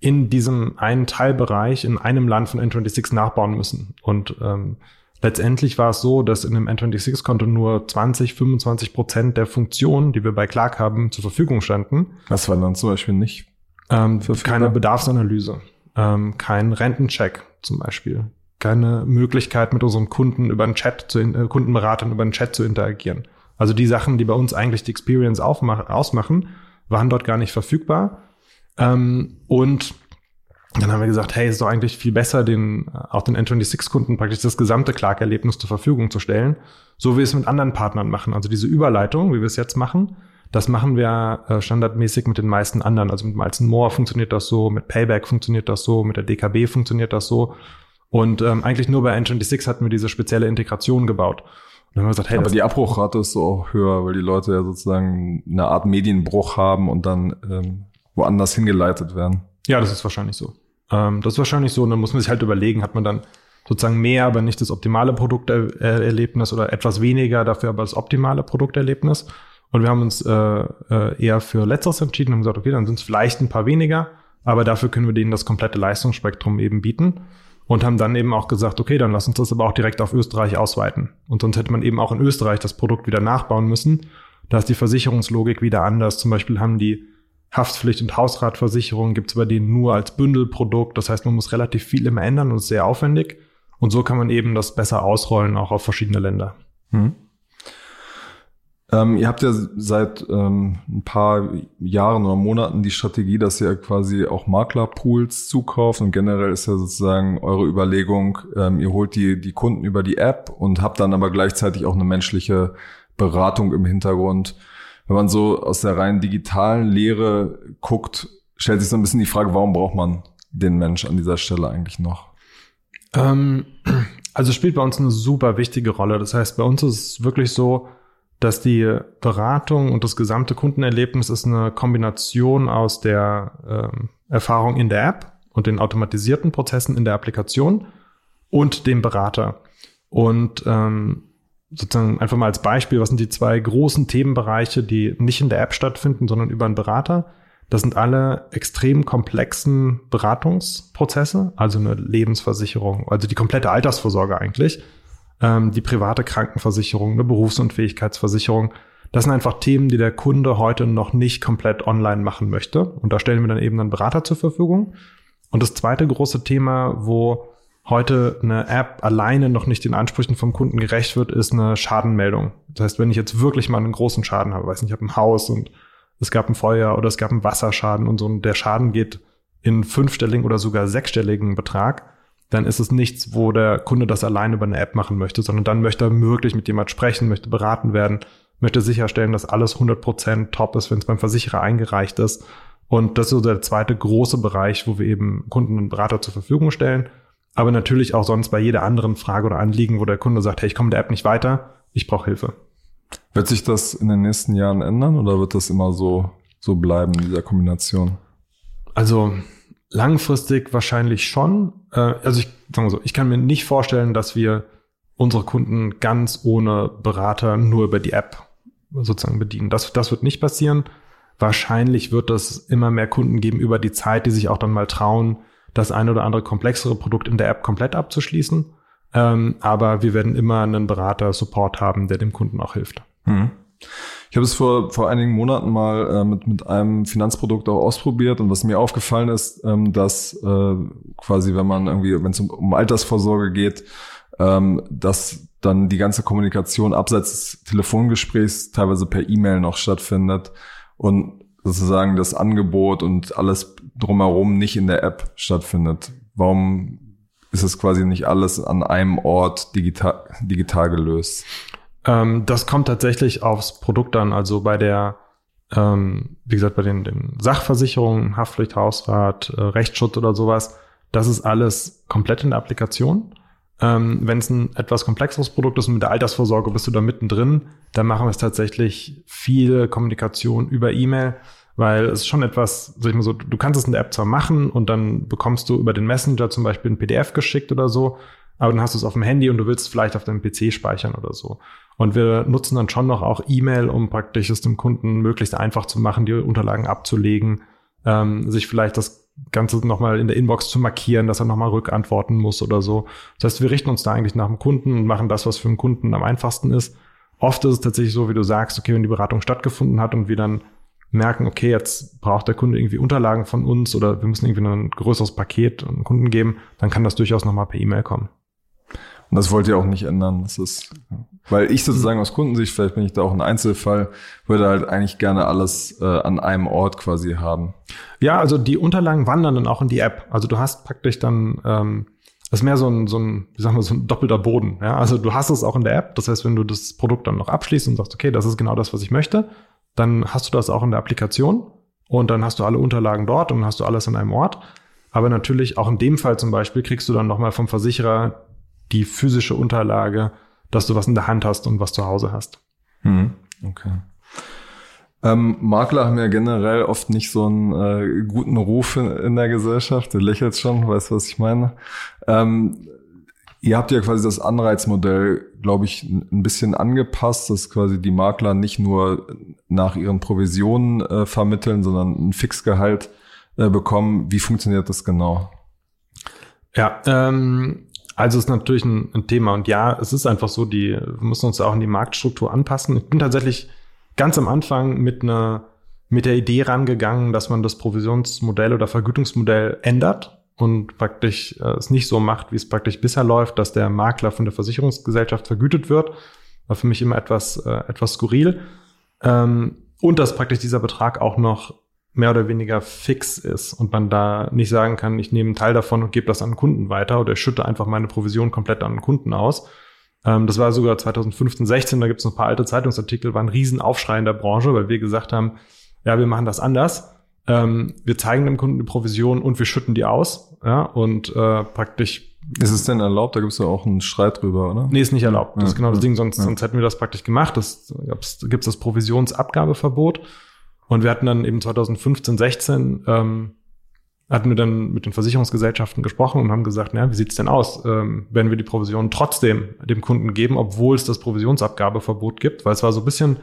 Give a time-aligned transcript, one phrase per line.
[0.00, 3.94] in diesem einen Teilbereich in einem Land von N26 nachbauen müssen.
[4.02, 4.78] Und ähm,
[5.22, 10.24] letztendlich war es so, dass in einem N26-Konto nur 20, 25 Prozent der Funktionen, die
[10.24, 12.18] wir bei Clark haben, zur Verfügung standen.
[12.28, 13.46] Was war dann zum Beispiel nicht?
[13.90, 15.60] Ähm, keine Bedarfsanalyse,
[15.96, 18.24] ähm, kein Rentencheck zum Beispiel,
[18.58, 22.64] keine Möglichkeit mit unseren Kunden über einen Chat zu äh, Kundenberatern über einen Chat zu
[22.64, 23.28] interagieren.
[23.62, 26.48] Also die Sachen, die bei uns eigentlich die Experience ausmachen,
[26.88, 28.24] waren dort gar nicht verfügbar.
[28.76, 29.94] Ähm, und
[30.80, 34.40] dann haben wir gesagt, hey, ist doch eigentlich viel besser, den, auch den N26-Kunden praktisch
[34.40, 36.56] das gesamte Clark-Erlebnis zur Verfügung zu stellen,
[36.98, 38.34] so wie wir es mit anderen Partnern machen.
[38.34, 40.16] Also diese Überleitung, wie wir es jetzt machen,
[40.50, 43.12] das machen wir äh, standardmäßig mit den meisten anderen.
[43.12, 46.66] Also mit Miles More funktioniert das so, mit Payback funktioniert das so, mit der DKB
[46.66, 47.54] funktioniert das so.
[48.10, 51.44] Und ähm, eigentlich nur bei N26 hatten wir diese spezielle Integration gebaut.
[51.94, 54.52] Dann haben wir gesagt, hey, Aber die Abbruchrate ist so auch höher, weil die Leute
[54.52, 57.84] ja sozusagen eine Art Medienbruch haben und dann ähm,
[58.14, 59.42] woanders hingeleitet werden.
[59.66, 60.54] Ja, das ist wahrscheinlich so.
[60.90, 61.82] Ähm, das ist wahrscheinlich so.
[61.82, 63.20] Und dann muss man sich halt überlegen, hat man dann
[63.68, 69.26] sozusagen mehr, aber nicht das optimale Produkterlebnis oder etwas weniger, dafür aber das optimale Produkterlebnis.
[69.70, 72.98] Und wir haben uns äh, äh, eher für Letzteres entschieden und gesagt, okay, dann sind
[72.98, 74.08] es vielleicht ein paar weniger,
[74.44, 77.20] aber dafür können wir denen das komplette Leistungsspektrum eben bieten.
[77.72, 80.12] Und haben dann eben auch gesagt, okay, dann lass uns das aber auch direkt auf
[80.12, 81.08] Österreich ausweiten.
[81.26, 84.08] Und sonst hätte man eben auch in Österreich das Produkt wieder nachbauen müssen.
[84.50, 86.18] Da ist die Versicherungslogik wieder anders.
[86.18, 87.06] Zum Beispiel haben die
[87.50, 90.98] Haftpflicht und Hausratversicherung gibt es bei denen nur als Bündelprodukt.
[90.98, 93.38] Das heißt, man muss relativ viel immer ändern und ist sehr aufwendig.
[93.78, 96.56] Und so kann man eben das besser ausrollen, auch auf verschiedene Länder.
[96.90, 97.14] Hm.
[98.92, 103.76] Ähm, ihr habt ja seit ähm, ein paar Jahren oder Monaten die Strategie, dass ihr
[103.76, 109.40] quasi auch Maklerpools zukauft und generell ist ja sozusagen eure Überlegung, ähm, ihr holt die,
[109.40, 112.74] die Kunden über die App und habt dann aber gleichzeitig auch eine menschliche
[113.16, 114.56] Beratung im Hintergrund
[115.06, 119.26] wenn man so aus der rein digitalen Lehre guckt, stellt sich so ein bisschen die
[119.26, 122.28] Frage, warum braucht man den Mensch an dieser Stelle eigentlich noch?
[123.14, 123.66] Ähm,
[124.34, 126.18] also spielt bei uns eine super wichtige Rolle.
[126.18, 127.88] Das heißt, bei uns ist es wirklich so,
[128.44, 134.88] dass die Beratung und das gesamte Kundenerlebnis ist eine Kombination aus der ähm, Erfahrung in
[134.88, 137.86] der App und den automatisierten Prozessen in der Applikation
[138.50, 139.60] und dem Berater.
[140.08, 141.24] Und ähm,
[141.70, 145.62] sozusagen einfach mal als Beispiel, was sind die zwei großen Themenbereiche, die nicht in der
[145.62, 147.32] App stattfinden, sondern über einen Berater?
[147.70, 154.82] Das sind alle extrem komplexen Beratungsprozesse, also eine Lebensversicherung, also die komplette Altersvorsorge eigentlich,
[155.42, 158.72] ähm, die private Krankenversicherung, eine Berufsunfähigkeitsversicherung.
[159.10, 162.84] Das sind einfach Themen, die der Kunde heute noch nicht komplett online machen möchte.
[162.84, 164.94] Und da stellen wir dann eben einen Berater zur Verfügung.
[165.50, 167.48] Und das zweite große Thema, wo
[167.88, 172.52] heute eine App alleine noch nicht den Ansprüchen vom Kunden gerecht wird, ist eine Schadenmeldung.
[172.68, 175.04] Das heißt, wenn ich jetzt wirklich mal einen großen Schaden habe, weiß nicht, ich habe
[175.04, 175.70] ein Haus und
[176.20, 179.20] es gab ein Feuer oder es gab einen Wasserschaden und so und der Schaden geht
[179.60, 182.04] in fünfstelligen oder sogar sechsstelligen Betrag,
[182.52, 185.64] dann ist es nichts, wo der Kunde das alleine über eine App machen möchte, sondern
[185.64, 188.20] dann möchte er wirklich mit jemand sprechen, möchte beraten werden,
[188.60, 192.44] möchte sicherstellen, dass alles 100% top ist, wenn es beim Versicherer eingereicht ist.
[192.88, 196.32] Und das ist so der zweite große Bereich, wo wir eben Kunden und Berater zur
[196.32, 197.08] Verfügung stellen
[197.54, 200.68] aber natürlich auch sonst bei jeder anderen Frage oder Anliegen, wo der Kunde sagt, hey,
[200.68, 202.54] ich komme der App nicht weiter, ich brauche Hilfe.
[203.34, 206.30] Wird sich das in den nächsten Jahren ändern oder wird das immer so,
[206.60, 208.12] so bleiben in dieser Kombination?
[208.94, 209.32] Also
[209.90, 211.72] langfristig wahrscheinlich schon.
[211.92, 214.64] Äh, also ich sage mal so, ich kann mir nicht vorstellen, dass wir
[215.16, 218.48] unsere Kunden ganz ohne Berater nur über die App
[218.92, 219.70] sozusagen bedienen.
[219.70, 220.84] Das, das wird nicht passieren.
[221.38, 224.86] Wahrscheinlich wird es immer mehr Kunden geben über die Zeit, die sich auch dann mal
[224.86, 225.38] trauen,
[225.74, 228.66] das ein oder andere komplexere Produkt in der App komplett abzuschließen.
[229.14, 233.02] Ähm, aber wir werden immer einen Berater Support haben, der dem Kunden auch hilft.
[233.24, 233.50] Hm.
[234.32, 238.40] Ich habe es vor, vor einigen Monaten mal äh, mit, mit einem Finanzprodukt auch ausprobiert
[238.40, 240.74] und was mir aufgefallen ist, ähm, dass äh,
[241.18, 243.84] quasi, wenn man irgendwie, wenn es um, um Altersvorsorge geht,
[244.38, 250.50] ähm, dass dann die ganze Kommunikation abseits des Telefongesprächs teilweise per E-Mail noch stattfindet
[250.96, 256.10] und sozusagen das Angebot und alles drumherum nicht in der App stattfindet?
[256.34, 257.18] Warum
[257.50, 261.44] ist es quasi nicht alles an einem Ort digital, digital gelöst?
[262.04, 264.32] Ähm, das kommt tatsächlich aufs Produkt an.
[264.32, 265.16] Also bei der,
[265.74, 270.78] ähm, wie gesagt, bei den, den Sachversicherungen, Haftpflicht, Hausrat, äh, Rechtsschutz oder sowas,
[271.12, 273.34] das ist alles komplett in der Applikation.
[273.80, 277.00] Ähm, Wenn es ein etwas komplexeres Produkt ist und mit der Altersvorsorge bist du da
[277.00, 281.34] mittendrin, dann machen wir es tatsächlich viele Kommunikation über E-Mail,
[281.76, 284.12] weil es ist schon etwas, sag ich mal so, du kannst es in der App
[284.12, 287.88] zwar machen und dann bekommst du über den Messenger zum Beispiel ein PDF geschickt oder
[287.88, 288.18] so,
[288.58, 290.42] aber dann hast du es auf dem Handy und du willst es vielleicht auf deinem
[290.42, 291.58] PC speichern oder so.
[291.96, 295.86] Und wir nutzen dann schon noch auch E-Mail, um praktisch es dem Kunden möglichst einfach
[295.86, 297.62] zu machen, die Unterlagen abzulegen,
[298.04, 302.36] ähm, sich vielleicht das Ganze nochmal in der Inbox zu markieren, dass er nochmal rückantworten
[302.36, 303.06] muss oder so.
[303.38, 305.68] Das heißt, wir richten uns da eigentlich nach dem Kunden und machen das, was für
[305.68, 306.96] den Kunden am einfachsten ist.
[307.38, 310.28] Oft ist es tatsächlich so, wie du sagst, okay, wenn die Beratung stattgefunden hat und
[310.28, 310.62] wir dann
[311.10, 314.90] merken, okay, jetzt braucht der Kunde irgendwie Unterlagen von uns oder wir müssen irgendwie ein
[314.90, 318.28] größeres Paket an Kunden geben, dann kann das durchaus nochmal per E-Mail kommen.
[319.32, 320.42] Und das wollt ihr auch nicht ändern.
[320.42, 320.90] Das ist,
[321.48, 324.10] weil ich sozusagen aus Kundensicht, vielleicht bin ich da auch ein Einzelfall,
[324.46, 327.72] würde halt eigentlich gerne alles äh, an einem Ort quasi haben.
[328.20, 330.26] Ja, also die Unterlagen wandern dann auch in die App.
[330.28, 332.08] Also du hast praktisch dann, ähm,
[332.50, 334.76] das ist mehr so ein, so ein, wie sagen wir, so ein doppelter Boden.
[334.82, 334.98] Ja?
[334.98, 336.14] Also du hast es auch in der App.
[336.16, 338.74] Das heißt, wenn du das Produkt dann noch abschließt und sagst, okay, das ist genau
[338.74, 339.48] das, was ich möchte,
[339.96, 341.70] dann hast du das auch in der Applikation
[342.06, 344.58] und dann hast du alle Unterlagen dort und dann hast du alles an einem Ort.
[345.10, 348.46] Aber natürlich auch in dem Fall zum Beispiel kriegst du dann nochmal vom Versicherer
[348.92, 350.32] die physische Unterlage,
[350.70, 352.60] dass du was in der Hand hast und was zu Hause hast.
[353.02, 353.32] Hm,
[353.64, 353.92] okay.
[355.24, 359.48] Ähm, Makler haben ja generell oft nicht so einen äh, guten Ruf in, in, der
[359.48, 360.12] Gesellschaft.
[360.14, 361.74] Du lächelst schon, weißt du, was ich meine?
[362.26, 362.88] Ähm,
[363.60, 368.54] ihr habt ja quasi das Anreizmodell, glaube ich, ein bisschen angepasst, dass quasi die Makler
[368.54, 369.28] nicht nur
[369.68, 373.08] nach ihren Provisionen äh, vermitteln, sondern ein Fixgehalt
[373.56, 374.32] äh, bekommen.
[374.32, 375.52] Wie funktioniert das genau?
[376.74, 379.54] Ja, ähm, also ist natürlich ein, ein, Thema.
[379.54, 382.96] Und ja, es ist einfach so, die, wir müssen uns auch in die Marktstruktur anpassen.
[382.96, 383.68] Ich bin tatsächlich
[384.16, 385.64] ganz am Anfang mit einer,
[386.08, 391.90] mit der Idee rangegangen, dass man das Provisionsmodell oder Vergütungsmodell ändert und praktisch äh, es
[391.90, 395.88] nicht so macht, wie es praktisch bisher läuft, dass der Makler von der Versicherungsgesellschaft vergütet
[395.88, 396.10] wird.
[396.66, 398.60] War für mich immer etwas, äh, etwas skurril.
[399.22, 401.81] Ähm, und dass praktisch dieser Betrag auch noch
[402.14, 405.72] mehr oder weniger fix ist und man da nicht sagen kann, ich nehme einen Teil
[405.72, 408.82] davon und gebe das an den Kunden weiter oder ich schütte einfach meine Provision komplett
[408.82, 409.66] an den Kunden aus.
[410.24, 413.48] Ähm, das war sogar 2015, 16, da gibt es ein paar alte Zeitungsartikel, war ein
[413.48, 415.52] Riesenaufschrei in der Branche, weil wir gesagt haben,
[416.04, 417.14] ja, wir machen das anders.
[417.46, 420.56] Ähm, wir zeigen dem Kunden die Provision und wir schütten die aus.
[420.64, 423.36] Ja, und äh, praktisch ist es denn erlaubt?
[423.36, 424.88] Da gibt es ja auch einen Streit drüber, oder?
[424.90, 425.56] Nee, ist nicht erlaubt.
[425.56, 426.44] Das ja, ist genau das Ding, sonst, ja.
[426.44, 427.56] sonst hätten wir das praktisch gemacht.
[427.56, 427.92] Das
[428.42, 430.20] gibt es das Provisionsabgabeverbot.
[430.92, 433.52] Und wir hatten dann eben 2015, 16, ähm,
[434.28, 437.82] hatten wir dann mit den Versicherungsgesellschaften gesprochen und haben gesagt, na, wie sieht's denn aus,
[437.86, 442.74] ähm, wenn wir die Provision trotzdem dem Kunden geben, obwohl es das Provisionsabgabeverbot gibt, weil
[442.74, 443.38] es war so ein bisschen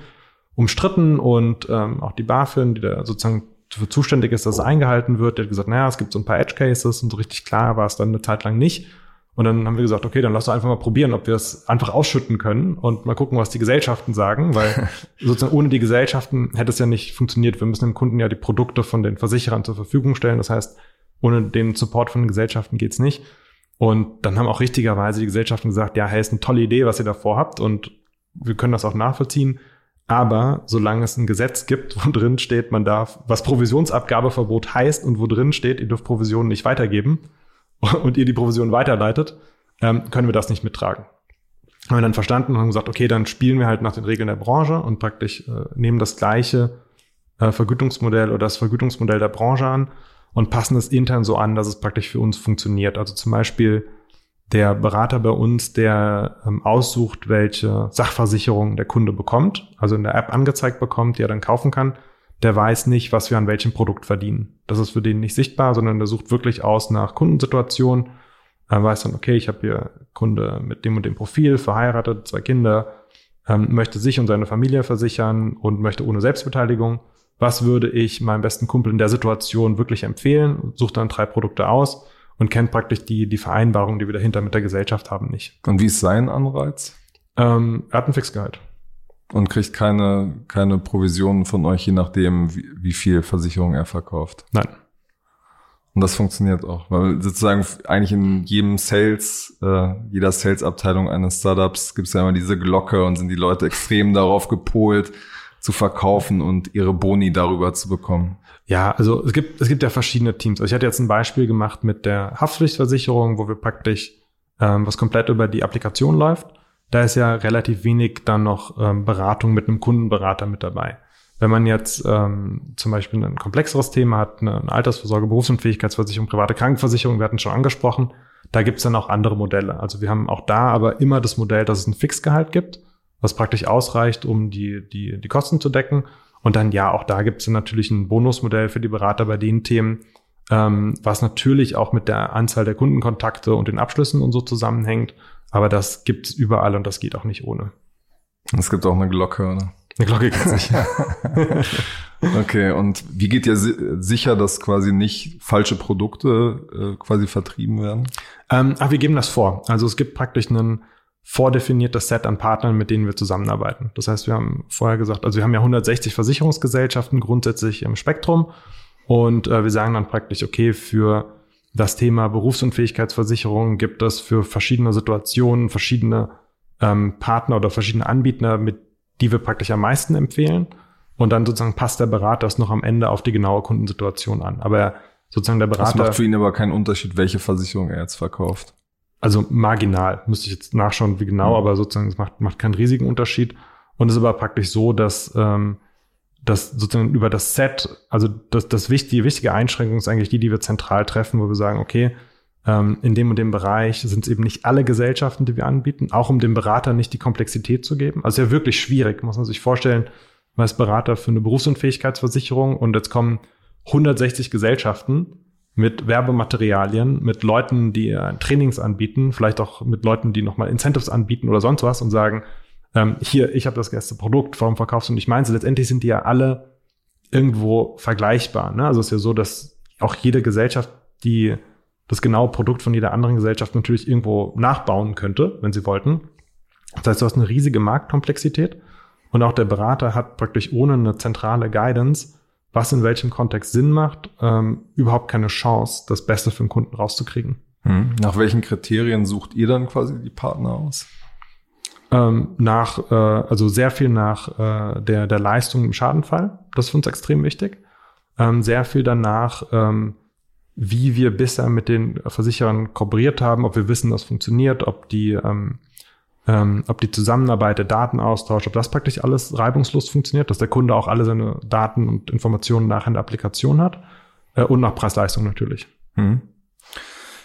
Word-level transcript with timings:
umstritten 0.53 1.19
und 1.19 1.67
ähm, 1.71 2.03
auch 2.03 2.11
die 2.11 2.23
BaFin, 2.23 2.75
die 2.75 2.81
da 2.81 3.03
sozusagen 3.03 3.43
dafür 3.71 3.89
zuständig 3.89 4.31
ist, 4.31 4.45
dass 4.45 4.55
es 4.55 4.61
eingehalten 4.61 5.17
wird, 5.17 5.39
der 5.39 5.45
hat 5.45 5.49
gesagt, 5.49 5.69
naja, 5.69 5.87
es 5.87 5.97
gibt 5.97 6.13
so 6.13 6.19
ein 6.19 6.25
paar 6.25 6.39
Edge 6.39 6.53
Cases 6.53 7.01
und 7.01 7.09
so 7.09 7.17
richtig 7.17 7.45
klar 7.45 7.77
war 7.77 7.87
es 7.87 7.95
dann 7.95 8.09
eine 8.09 8.21
Zeit 8.21 8.43
lang 8.43 8.59
nicht. 8.59 8.85
Und 9.39 9.45
dann 9.45 9.65
haben 9.65 9.77
wir 9.77 9.83
gesagt, 9.83 10.05
okay, 10.05 10.19
dann 10.19 10.33
lass 10.33 10.47
doch 10.47 10.53
einfach 10.53 10.67
mal 10.67 10.79
probieren, 10.79 11.13
ob 11.13 11.25
wir 11.25 11.33
es 11.33 11.65
einfach 11.69 11.93
ausschütten 11.93 12.39
können 12.39 12.73
und 12.73 13.05
mal 13.05 13.15
gucken, 13.15 13.37
was 13.37 13.49
die 13.49 13.57
Gesellschaften 13.57 14.13
sagen, 14.13 14.53
weil 14.53 14.89
sozusagen 15.17 15.55
ohne 15.55 15.69
die 15.69 15.79
Gesellschaften 15.79 16.51
hätte 16.55 16.71
es 16.71 16.79
ja 16.79 16.85
nicht 16.85 17.15
funktioniert. 17.15 17.57
Wir 17.61 17.65
müssen 17.65 17.85
dem 17.85 17.93
Kunden 17.93 18.19
ja 18.19 18.27
die 18.27 18.35
Produkte 18.35 18.83
von 18.83 19.01
den 19.01 19.15
Versicherern 19.15 19.63
zur 19.63 19.75
Verfügung 19.75 20.15
stellen. 20.15 20.39
Das 20.39 20.49
heißt, 20.49 20.77
ohne 21.21 21.41
den 21.43 21.73
Support 21.73 22.09
von 22.09 22.23
den 22.23 22.27
Gesellschaften 22.27 22.77
geht's 22.77 22.99
nicht. 22.99 23.23
Und 23.77 24.25
dann 24.25 24.37
haben 24.37 24.47
auch 24.47 24.59
richtigerweise 24.59 25.21
die 25.21 25.27
Gesellschaften 25.27 25.69
gesagt, 25.69 25.95
ja, 25.95 26.05
hey, 26.05 26.19
ist 26.19 26.33
eine 26.33 26.41
tolle 26.41 26.59
Idee, 26.59 26.85
was 26.85 26.99
ihr 26.99 27.05
da 27.05 27.13
vorhabt 27.13 27.61
und 27.61 27.93
wir 28.33 28.55
können 28.55 28.73
das 28.73 28.83
auch 28.83 28.93
nachvollziehen. 28.93 29.61
Aber 30.05 30.63
solange 30.65 31.05
es 31.05 31.15
ein 31.15 31.27
Gesetz 31.27 31.65
gibt, 31.65 31.95
wo 32.05 32.11
drin 32.11 32.39
steht, 32.39 32.73
man 32.73 32.83
darf, 32.83 33.19
was 33.25 33.43
Provisionsabgabeverbot 33.43 34.73
heißt 34.73 35.05
und 35.05 35.17
wo 35.17 35.27
drin 35.27 35.53
steht, 35.53 35.79
ihr 35.79 35.87
dürft 35.87 36.03
Provisionen 36.03 36.49
nicht 36.49 36.65
weitergeben, 36.65 37.19
und 38.03 38.17
ihr 38.17 38.25
die 38.25 38.33
Provision 38.33 38.71
weiterleitet, 38.71 39.37
ähm, 39.81 40.09
können 40.11 40.27
wir 40.27 40.33
das 40.33 40.49
nicht 40.49 40.63
mittragen. 40.63 41.05
Haben 41.89 41.97
wir 41.97 42.01
dann 42.01 42.13
verstanden 42.13 42.53
und 42.53 42.59
haben 42.59 42.67
gesagt, 42.67 42.89
okay, 42.89 43.07
dann 43.07 43.25
spielen 43.25 43.59
wir 43.59 43.67
halt 43.67 43.81
nach 43.81 43.93
den 43.93 44.05
Regeln 44.05 44.27
der 44.27 44.35
Branche 44.35 44.79
und 44.79 44.99
praktisch 44.99 45.47
äh, 45.47 45.65
nehmen 45.75 45.97
das 45.97 46.17
gleiche 46.17 46.81
äh, 47.39 47.51
Vergütungsmodell 47.51 48.29
oder 48.29 48.39
das 48.39 48.57
Vergütungsmodell 48.57 49.19
der 49.19 49.29
Branche 49.29 49.65
an 49.65 49.89
und 50.33 50.49
passen 50.49 50.77
es 50.77 50.89
intern 50.89 51.23
so 51.23 51.37
an, 51.37 51.55
dass 51.55 51.67
es 51.67 51.79
praktisch 51.79 52.09
für 52.09 52.19
uns 52.19 52.37
funktioniert. 52.37 52.97
Also 52.97 53.15
zum 53.15 53.31
Beispiel 53.31 53.87
der 54.51 54.75
Berater 54.75 55.19
bei 55.19 55.29
uns, 55.29 55.73
der 55.73 56.37
ähm, 56.45 56.65
aussucht, 56.65 57.29
welche 57.29 57.89
Sachversicherung 57.91 58.75
der 58.75 58.85
Kunde 58.85 59.13
bekommt, 59.13 59.67
also 59.77 59.95
in 59.95 60.03
der 60.03 60.15
App 60.15 60.33
angezeigt 60.33 60.79
bekommt, 60.79 61.17
die 61.17 61.23
er 61.23 61.27
dann 61.27 61.41
kaufen 61.41 61.71
kann, 61.71 61.95
der 62.43 62.55
weiß 62.55 62.87
nicht, 62.87 63.11
was 63.11 63.29
wir 63.29 63.37
an 63.37 63.47
welchem 63.47 63.73
Produkt 63.73 64.05
verdienen. 64.05 64.59
Das 64.67 64.79
ist 64.79 64.91
für 64.91 65.01
den 65.01 65.19
nicht 65.19 65.35
sichtbar, 65.35 65.75
sondern 65.75 65.99
der 65.99 66.07
sucht 66.07 66.31
wirklich 66.31 66.63
aus 66.63 66.89
nach 66.89 67.15
Kundensituation. 67.15 68.11
Er 68.69 68.83
weiß 68.83 69.03
dann, 69.03 69.15
okay, 69.15 69.35
ich 69.35 69.47
habe 69.47 69.59
hier 69.61 69.91
Kunde 70.13 70.61
mit 70.63 70.85
dem 70.85 70.95
und 70.95 71.05
dem 71.05 71.15
Profil, 71.15 71.57
verheiratet, 71.57 72.27
zwei 72.27 72.41
Kinder, 72.41 72.93
ähm, 73.47 73.73
möchte 73.73 73.99
sich 73.99 74.19
und 74.19 74.27
seine 74.27 74.45
Familie 74.45 74.83
versichern 74.83 75.53
und 75.53 75.81
möchte 75.81 76.05
ohne 76.05 76.21
Selbstbeteiligung. 76.21 77.01
Was 77.39 77.63
würde 77.63 77.89
ich 77.89 78.21
meinem 78.21 78.41
besten 78.41 78.67
Kumpel 78.67 78.91
in 78.91 78.97
der 78.97 79.09
Situation 79.09 79.77
wirklich 79.77 80.03
empfehlen? 80.03 80.73
Sucht 80.75 80.97
dann 80.97 81.09
drei 81.09 81.25
Produkte 81.25 81.67
aus 81.67 82.05
und 82.37 82.49
kennt 82.49 82.71
praktisch 82.71 83.05
die, 83.05 83.27
die 83.27 83.37
Vereinbarung, 83.37 83.99
die 83.99 84.07
wir 84.07 84.13
dahinter 84.13 84.41
mit 84.41 84.53
der 84.53 84.61
Gesellschaft 84.61 85.09
haben, 85.09 85.29
nicht. 85.29 85.59
Und 85.65 85.81
wie 85.81 85.87
ist 85.87 85.99
sein 85.99 86.29
Anreiz? 86.29 86.95
Ähm, 87.37 87.83
er 87.89 87.97
hat 87.99 88.07
ein 88.07 88.13
Fixgehalt. 88.13 88.59
Und 89.31 89.49
kriegt 89.49 89.73
keine, 89.73 90.33
keine 90.47 90.79
Provisionen 90.79 91.45
von 91.45 91.65
euch, 91.65 91.85
je 91.85 91.93
nachdem, 91.93 92.55
wie, 92.55 92.67
wie 92.81 92.93
viel 92.93 93.21
Versicherung 93.21 93.75
er 93.75 93.85
verkauft. 93.85 94.45
Nein. 94.51 94.67
Und 95.93 96.01
das 96.01 96.15
funktioniert 96.15 96.63
auch, 96.63 96.89
weil 96.89 97.21
sozusagen 97.21 97.65
eigentlich 97.85 98.11
in 98.11 98.43
jedem 98.43 98.77
Sales, 98.77 99.57
äh, 99.61 99.95
jeder 100.11 100.31
Sales-Abteilung 100.31 101.09
eines 101.09 101.39
Startups 101.39 101.93
gibt 101.93 102.07
es 102.07 102.13
ja 102.13 102.21
immer 102.21 102.31
diese 102.31 102.57
Glocke 102.57 103.03
und 103.03 103.17
sind 103.17 103.29
die 103.29 103.35
Leute 103.35 103.65
extrem 103.65 104.13
darauf 104.15 104.47
gepolt, 104.47 105.11
zu 105.59 105.73
verkaufen 105.73 106.41
und 106.41 106.73
ihre 106.73 106.93
Boni 106.93 107.33
darüber 107.33 107.73
zu 107.73 107.89
bekommen. 107.89 108.37
Ja, 108.65 108.91
also 108.91 109.25
es 109.25 109.33
gibt, 109.33 109.59
es 109.59 109.67
gibt 109.67 109.83
ja 109.83 109.89
verschiedene 109.89 110.37
Teams. 110.37 110.61
Also 110.61 110.71
ich 110.71 110.73
hatte 110.73 110.85
jetzt 110.85 110.99
ein 110.99 111.07
Beispiel 111.07 111.47
gemacht 111.47 111.83
mit 111.83 112.05
der 112.05 112.31
Haftpflichtversicherung, 112.39 113.37
wo 113.37 113.47
wir 113.47 113.55
praktisch 113.55 114.13
ähm, 114.59 114.87
was 114.87 114.97
komplett 114.97 115.27
über 115.27 115.47
die 115.47 115.63
Applikation 115.63 116.17
läuft 116.17 116.47
da 116.91 117.03
ist 117.03 117.15
ja 117.15 117.35
relativ 117.35 117.83
wenig 117.83 118.21
dann 118.25 118.43
noch 118.43 118.77
ähm, 118.79 119.05
Beratung 119.05 119.53
mit 119.53 119.67
einem 119.67 119.79
Kundenberater 119.79 120.45
mit 120.45 120.63
dabei. 120.63 120.97
Wenn 121.39 121.51
man 121.51 121.65
jetzt 121.65 122.03
ähm, 122.05 122.73
zum 122.75 122.91
Beispiel 122.91 123.23
ein 123.23 123.37
komplexeres 123.37 123.91
Thema 123.91 124.17
hat, 124.17 124.41
eine, 124.41 124.59
eine 124.59 124.71
Altersvorsorge, 124.71 125.27
Berufsunfähigkeitsversicherung, 125.27 126.27
private 126.27 126.53
Krankenversicherung, 126.53 127.19
wir 127.19 127.23
hatten 127.23 127.39
schon 127.39 127.53
angesprochen, 127.53 128.11
Da 128.51 128.63
gibt's 128.63 128.83
dann 128.83 128.95
auch 128.95 129.09
andere 129.09 129.37
Modelle. 129.37 129.79
Also 129.79 130.01
wir 130.01 130.09
haben 130.09 130.29
auch 130.29 130.45
da 130.45 130.69
aber 130.69 131.01
immer 131.01 131.21
das 131.21 131.37
Modell, 131.37 131.65
dass 131.65 131.79
es 131.79 131.87
ein 131.87 131.93
Fixgehalt 131.93 132.51
gibt, 132.51 132.79
was 133.21 133.35
praktisch 133.35 133.67
ausreicht, 133.67 134.25
um 134.25 134.49
die, 134.49 134.87
die, 134.89 135.19
die 135.19 135.27
Kosten 135.27 135.61
zu 135.61 135.69
decken. 135.69 136.05
Und 136.41 136.55
dann 136.55 136.71
ja, 136.71 136.91
auch 136.91 137.03
da 137.03 137.21
gibt's 137.21 137.45
dann 137.45 137.53
natürlich 137.53 137.91
ein 137.91 138.07
Bonusmodell 138.07 138.69
für 138.69 138.79
die 138.79 138.87
Berater 138.87 139.25
bei 139.25 139.37
den 139.37 139.63
Themen, 139.63 139.99
ähm, 140.49 140.95
was 141.03 141.21
natürlich 141.21 141.75
auch 141.75 141.93
mit 141.93 142.07
der 142.07 142.33
Anzahl 142.33 142.65
der 142.65 142.75
Kundenkontakte 142.75 143.53
und 143.53 143.67
den 143.67 143.77
Abschlüssen 143.77 144.21
und 144.21 144.31
so 144.31 144.41
zusammenhängt. 144.41 145.13
Aber 145.51 145.69
das 145.69 146.03
gibt's 146.03 146.31
überall 146.31 146.75
und 146.75 146.85
das 146.85 146.99
geht 146.99 147.15
auch 147.15 147.23
nicht 147.23 147.43
ohne. 147.43 147.71
Es 148.57 148.69
gibt 148.69 148.85
auch 148.85 148.95
eine 148.95 149.09
Glocke, 149.09 149.43
oder? 149.43 149.73
Eine 149.97 150.05
Glocke 150.05 150.29
gibt's 150.29 150.51
nicht. 150.51 150.71
okay, 152.39 152.71
und 152.71 153.03
wie 153.11 153.29
geht 153.29 153.45
ihr 153.45 153.55
si 153.55 153.75
sicher, 153.99 154.35
dass 154.35 154.59
quasi 154.59 154.93
nicht 154.93 155.41
falsche 155.41 155.75
Produkte 155.75 156.67
äh, 156.73 156.97
quasi 156.97 157.27
vertrieben 157.27 157.81
werden? 157.81 158.07
Ähm, 158.49 158.75
ach, 158.79 158.91
wir 158.91 158.97
geben 158.97 159.15
das 159.15 159.29
vor. 159.29 159.63
Also 159.67 159.85
es 159.85 159.97
gibt 159.97 160.15
praktisch 160.15 160.49
ein 160.49 160.83
vordefiniertes 161.23 162.07
Set 162.07 162.25
an 162.25 162.37
Partnern, 162.37 162.77
mit 162.77 162.89
denen 162.89 163.05
wir 163.05 163.15
zusammenarbeiten. 163.15 163.91
Das 163.95 164.07
heißt, 164.07 164.25
wir 164.27 164.33
haben 164.33 164.65
vorher 164.69 164.97
gesagt, 164.97 165.25
also 165.25 165.37
wir 165.37 165.43
haben 165.43 165.53
ja 165.53 165.59
160 165.59 166.15
Versicherungsgesellschaften 166.15 167.19
grundsätzlich 167.19 167.83
im 167.83 167.95
Spektrum 167.95 168.51
und 169.05 169.47
äh, 169.47 169.63
wir 169.63 169.69
sagen 169.69 169.93
dann 169.93 170.07
praktisch, 170.07 170.43
okay, 170.43 170.73
für 170.73 171.38
das 171.73 171.95
Thema 171.95 172.27
Berufsunfähigkeitsversicherung 172.29 173.77
gibt 173.77 174.01
es 174.01 174.19
für 174.19 174.43
verschiedene 174.43 174.93
Situationen 174.93 175.69
verschiedene 175.69 176.29
ähm, 176.81 177.15
Partner 177.19 177.57
oder 177.57 177.69
verschiedene 177.69 178.05
Anbieter, 178.05 178.57
mit 178.57 178.79
die 179.21 179.31
wir 179.31 179.39
praktisch 179.39 179.71
am 179.71 179.81
meisten 179.81 180.15
empfehlen. 180.15 180.67
Und 181.17 181.31
dann 181.31 181.45
sozusagen 181.45 181.73
passt 181.73 181.99
der 181.99 182.05
Berater 182.05 182.47
es 182.47 182.57
noch 182.57 182.69
am 182.69 182.83
Ende 182.83 183.09
auf 183.09 183.21
die 183.21 183.33
genaue 183.33 183.61
Kundensituation 183.61 184.41
an. 184.41 184.61
Aber 184.61 184.95
sozusagen 185.29 185.59
der 185.59 185.67
Berater. 185.67 185.91
Das 185.91 185.95
macht 185.97 186.15
für 186.15 186.23
ihn 186.23 186.33
aber 186.33 186.53
keinen 186.53 186.71
Unterschied, 186.71 187.17
welche 187.17 187.39
Versicherung 187.39 187.89
er 187.89 187.99
jetzt 188.01 188.15
verkauft. 188.15 188.73
Also 189.19 189.45
marginal, 189.49 190.23
müsste 190.27 190.47
ich 190.47 190.53
jetzt 190.53 190.73
nachschauen, 190.73 191.19
wie 191.19 191.25
genau, 191.25 191.51
mhm. 191.51 191.57
aber 191.57 191.75
sozusagen 191.75 192.07
es 192.07 192.17
macht, 192.17 192.39
macht 192.39 192.57
keinen 192.57 192.73
riesigen 192.73 193.05
Unterschied. 193.05 193.53
Und 193.97 194.07
es 194.07 194.15
ist 194.15 194.23
aber 194.23 194.33
praktisch 194.33 194.71
so, 194.71 194.93
dass, 194.93 195.33
ähm, 195.35 195.77
dass 196.43 196.71
sozusagen 196.71 197.13
über 197.13 197.29
das 197.29 197.55
Set, 197.55 197.89
also 198.09 198.27
das, 198.27 198.67
das 198.67 198.89
wichtige, 198.89 199.23
wichtige 199.23 199.53
Einschränkung 199.53 199.97
ist 199.97 200.07
eigentlich 200.07 200.29
die, 200.29 200.39
die 200.39 200.51
wir 200.51 200.59
zentral 200.59 201.05
treffen, 201.05 201.39
wo 201.39 201.47
wir 201.47 201.55
sagen, 201.55 201.79
okay, 201.79 202.15
ähm, 202.65 202.97
in 203.01 203.15
dem 203.15 203.29
und 203.29 203.37
dem 203.37 203.51
Bereich 203.51 204.01
sind 204.01 204.25
es 204.25 204.31
eben 204.31 204.43
nicht 204.43 204.65
alle 204.65 204.83
Gesellschaften, 204.83 205.45
die 205.45 205.55
wir 205.55 205.65
anbieten, 205.65 206.11
auch 206.11 206.29
um 206.29 206.39
dem 206.39 206.53
Berater 206.53 206.93
nicht 206.93 207.13
die 207.13 207.17
Komplexität 207.17 207.85
zu 207.85 207.97
geben. 207.97 208.23
Also 208.23 208.41
ja 208.41 208.51
wirklich 208.51 208.79
schwierig, 208.79 209.23
muss 209.23 209.37
man 209.37 209.45
sich 209.45 209.59
vorstellen, 209.59 210.09
ist 210.57 210.77
Berater 210.77 211.15
für 211.15 211.31
eine 211.31 211.39
Berufsunfähigkeitsversicherung 211.39 212.75
und 212.75 212.93
jetzt 212.93 213.09
kommen 213.09 213.39
160 213.85 214.51
Gesellschaften 214.51 215.37
mit 215.75 216.07
Werbematerialien, 216.07 217.23
mit 217.23 217.43
Leuten, 217.43 217.93
die 217.93 218.17
Trainings 218.39 218.77
anbieten, 218.77 219.31
vielleicht 219.31 219.61
auch 219.61 219.85
mit 219.85 220.03
Leuten, 220.03 220.33
die 220.33 220.41
nochmal 220.41 220.67
Incentives 220.67 221.07
anbieten 221.07 221.47
oder 221.47 221.61
sonst 221.61 221.83
was 221.83 222.01
und 222.01 222.11
sagen, 222.11 222.43
ähm, 222.95 223.17
hier, 223.21 223.53
ich 223.53 223.65
habe 223.67 223.75
das 223.75 223.89
erste 223.89 224.15
Produkt, 224.15 224.59
warum 224.59 224.75
verkaufst 224.75 225.09
du 225.09 225.13
nicht 225.13 225.27
meins? 225.27 225.49
Letztendlich 225.49 225.87
sind 225.87 226.03
die 226.03 226.07
ja 226.07 226.23
alle 226.23 226.77
irgendwo 227.31 227.95
vergleichbar. 227.97 228.73
Ne? 228.73 228.85
Also 228.85 228.99
es 228.99 229.07
ist 229.07 229.11
ja 229.11 229.17
so, 229.19 229.33
dass 229.33 229.79
auch 229.99 230.15
jede 230.15 230.41
Gesellschaft, 230.41 230.89
die 231.23 231.55
das 232.07 232.21
genaue 232.21 232.49
Produkt 232.49 232.81
von 232.81 232.93
jeder 232.93 233.13
anderen 233.13 233.35
Gesellschaft 233.35 233.75
natürlich 233.75 234.07
irgendwo 234.07 234.53
nachbauen 234.57 235.13
könnte, 235.15 235.59
wenn 235.61 235.73
sie 235.73 235.85
wollten. 235.85 236.21
Das 236.95 237.07
heißt, 237.07 237.21
du 237.21 237.25
hast 237.25 237.35
eine 237.35 237.47
riesige 237.47 237.79
Marktkomplexität 237.79 238.81
und 239.31 239.43
auch 239.43 239.53
der 239.53 239.65
Berater 239.65 240.15
hat 240.15 240.37
praktisch 240.37 240.73
ohne 240.73 240.93
eine 240.93 241.17
zentrale 241.17 241.69
Guidance, 241.69 242.39
was 242.73 242.91
in 242.91 243.03
welchem 243.03 243.29
Kontext 243.29 243.71
Sinn 243.71 243.91
macht, 243.91 244.31
ähm, 244.41 244.85
überhaupt 244.95 245.29
keine 245.29 245.47
Chance, 245.47 246.05
das 246.07 246.25
Beste 246.25 246.49
für 246.49 246.63
den 246.63 246.69
Kunden 246.69 246.95
rauszukriegen. 246.95 247.57
Hm. 247.83 248.15
Nach 248.21 248.37
welchen 248.37 248.61
Kriterien 248.61 249.25
sucht 249.25 249.53
ihr 249.53 249.67
dann 249.67 249.87
quasi 249.87 250.19
die 250.19 250.29
Partner 250.31 250.71
aus? 250.71 251.07
Ähm, 252.11 252.55
nach, 252.57 253.11
äh, 253.11 253.13
also 253.13 253.67
sehr 253.69 253.91
viel 253.91 254.09
nach 254.09 254.57
äh, 254.57 255.01
der, 255.01 255.27
der 255.27 255.39
Leistung 255.39 255.85
im 255.85 255.93
Schadenfall. 255.93 256.57
Das 256.75 256.85
ist 256.85 256.91
für 256.91 256.97
uns 256.97 257.07
extrem 257.07 257.43
wichtig. 257.43 257.77
Ähm, 258.39 258.63
sehr 258.63 258.83
viel 258.83 259.03
danach, 259.03 259.63
ähm, 259.71 260.15
wie 260.75 261.15
wir 261.15 261.35
bisher 261.35 261.69
mit 261.69 261.87
den 261.87 262.19
Versicherern 262.25 262.93
kooperiert 262.93 263.41
haben, 263.41 263.65
ob 263.65 263.75
wir 263.75 263.87
wissen, 263.87 264.09
das 264.09 264.23
funktioniert, 264.23 264.87
ob 264.87 265.09
die, 265.09 265.33
ähm, 265.33 265.79
ähm, 266.47 266.83
ob 266.87 267.01
die 267.01 267.11
Zusammenarbeit, 267.11 267.77
der 267.77 267.85
Datenaustausch, 267.85 268.65
ob 268.65 268.73
das 268.73 268.89
praktisch 268.89 269.23
alles 269.23 269.57
reibungslos 269.59 270.09
funktioniert, 270.09 270.49
dass 270.49 270.57
der 270.57 270.69
Kunde 270.69 270.95
auch 270.95 271.07
alle 271.07 271.25
seine 271.25 271.59
Daten 271.63 272.07
und 272.07 272.31
Informationen 272.31 272.87
nachher 272.87 273.07
in 273.07 273.13
der 273.13 273.21
Applikation 273.21 273.81
hat 273.81 274.01
äh, 274.55 274.63
und 274.63 274.79
nach 274.79 274.95
Preis-Leistung 274.95 275.43
natürlich. 275.43 275.87
Hm. 276.15 276.41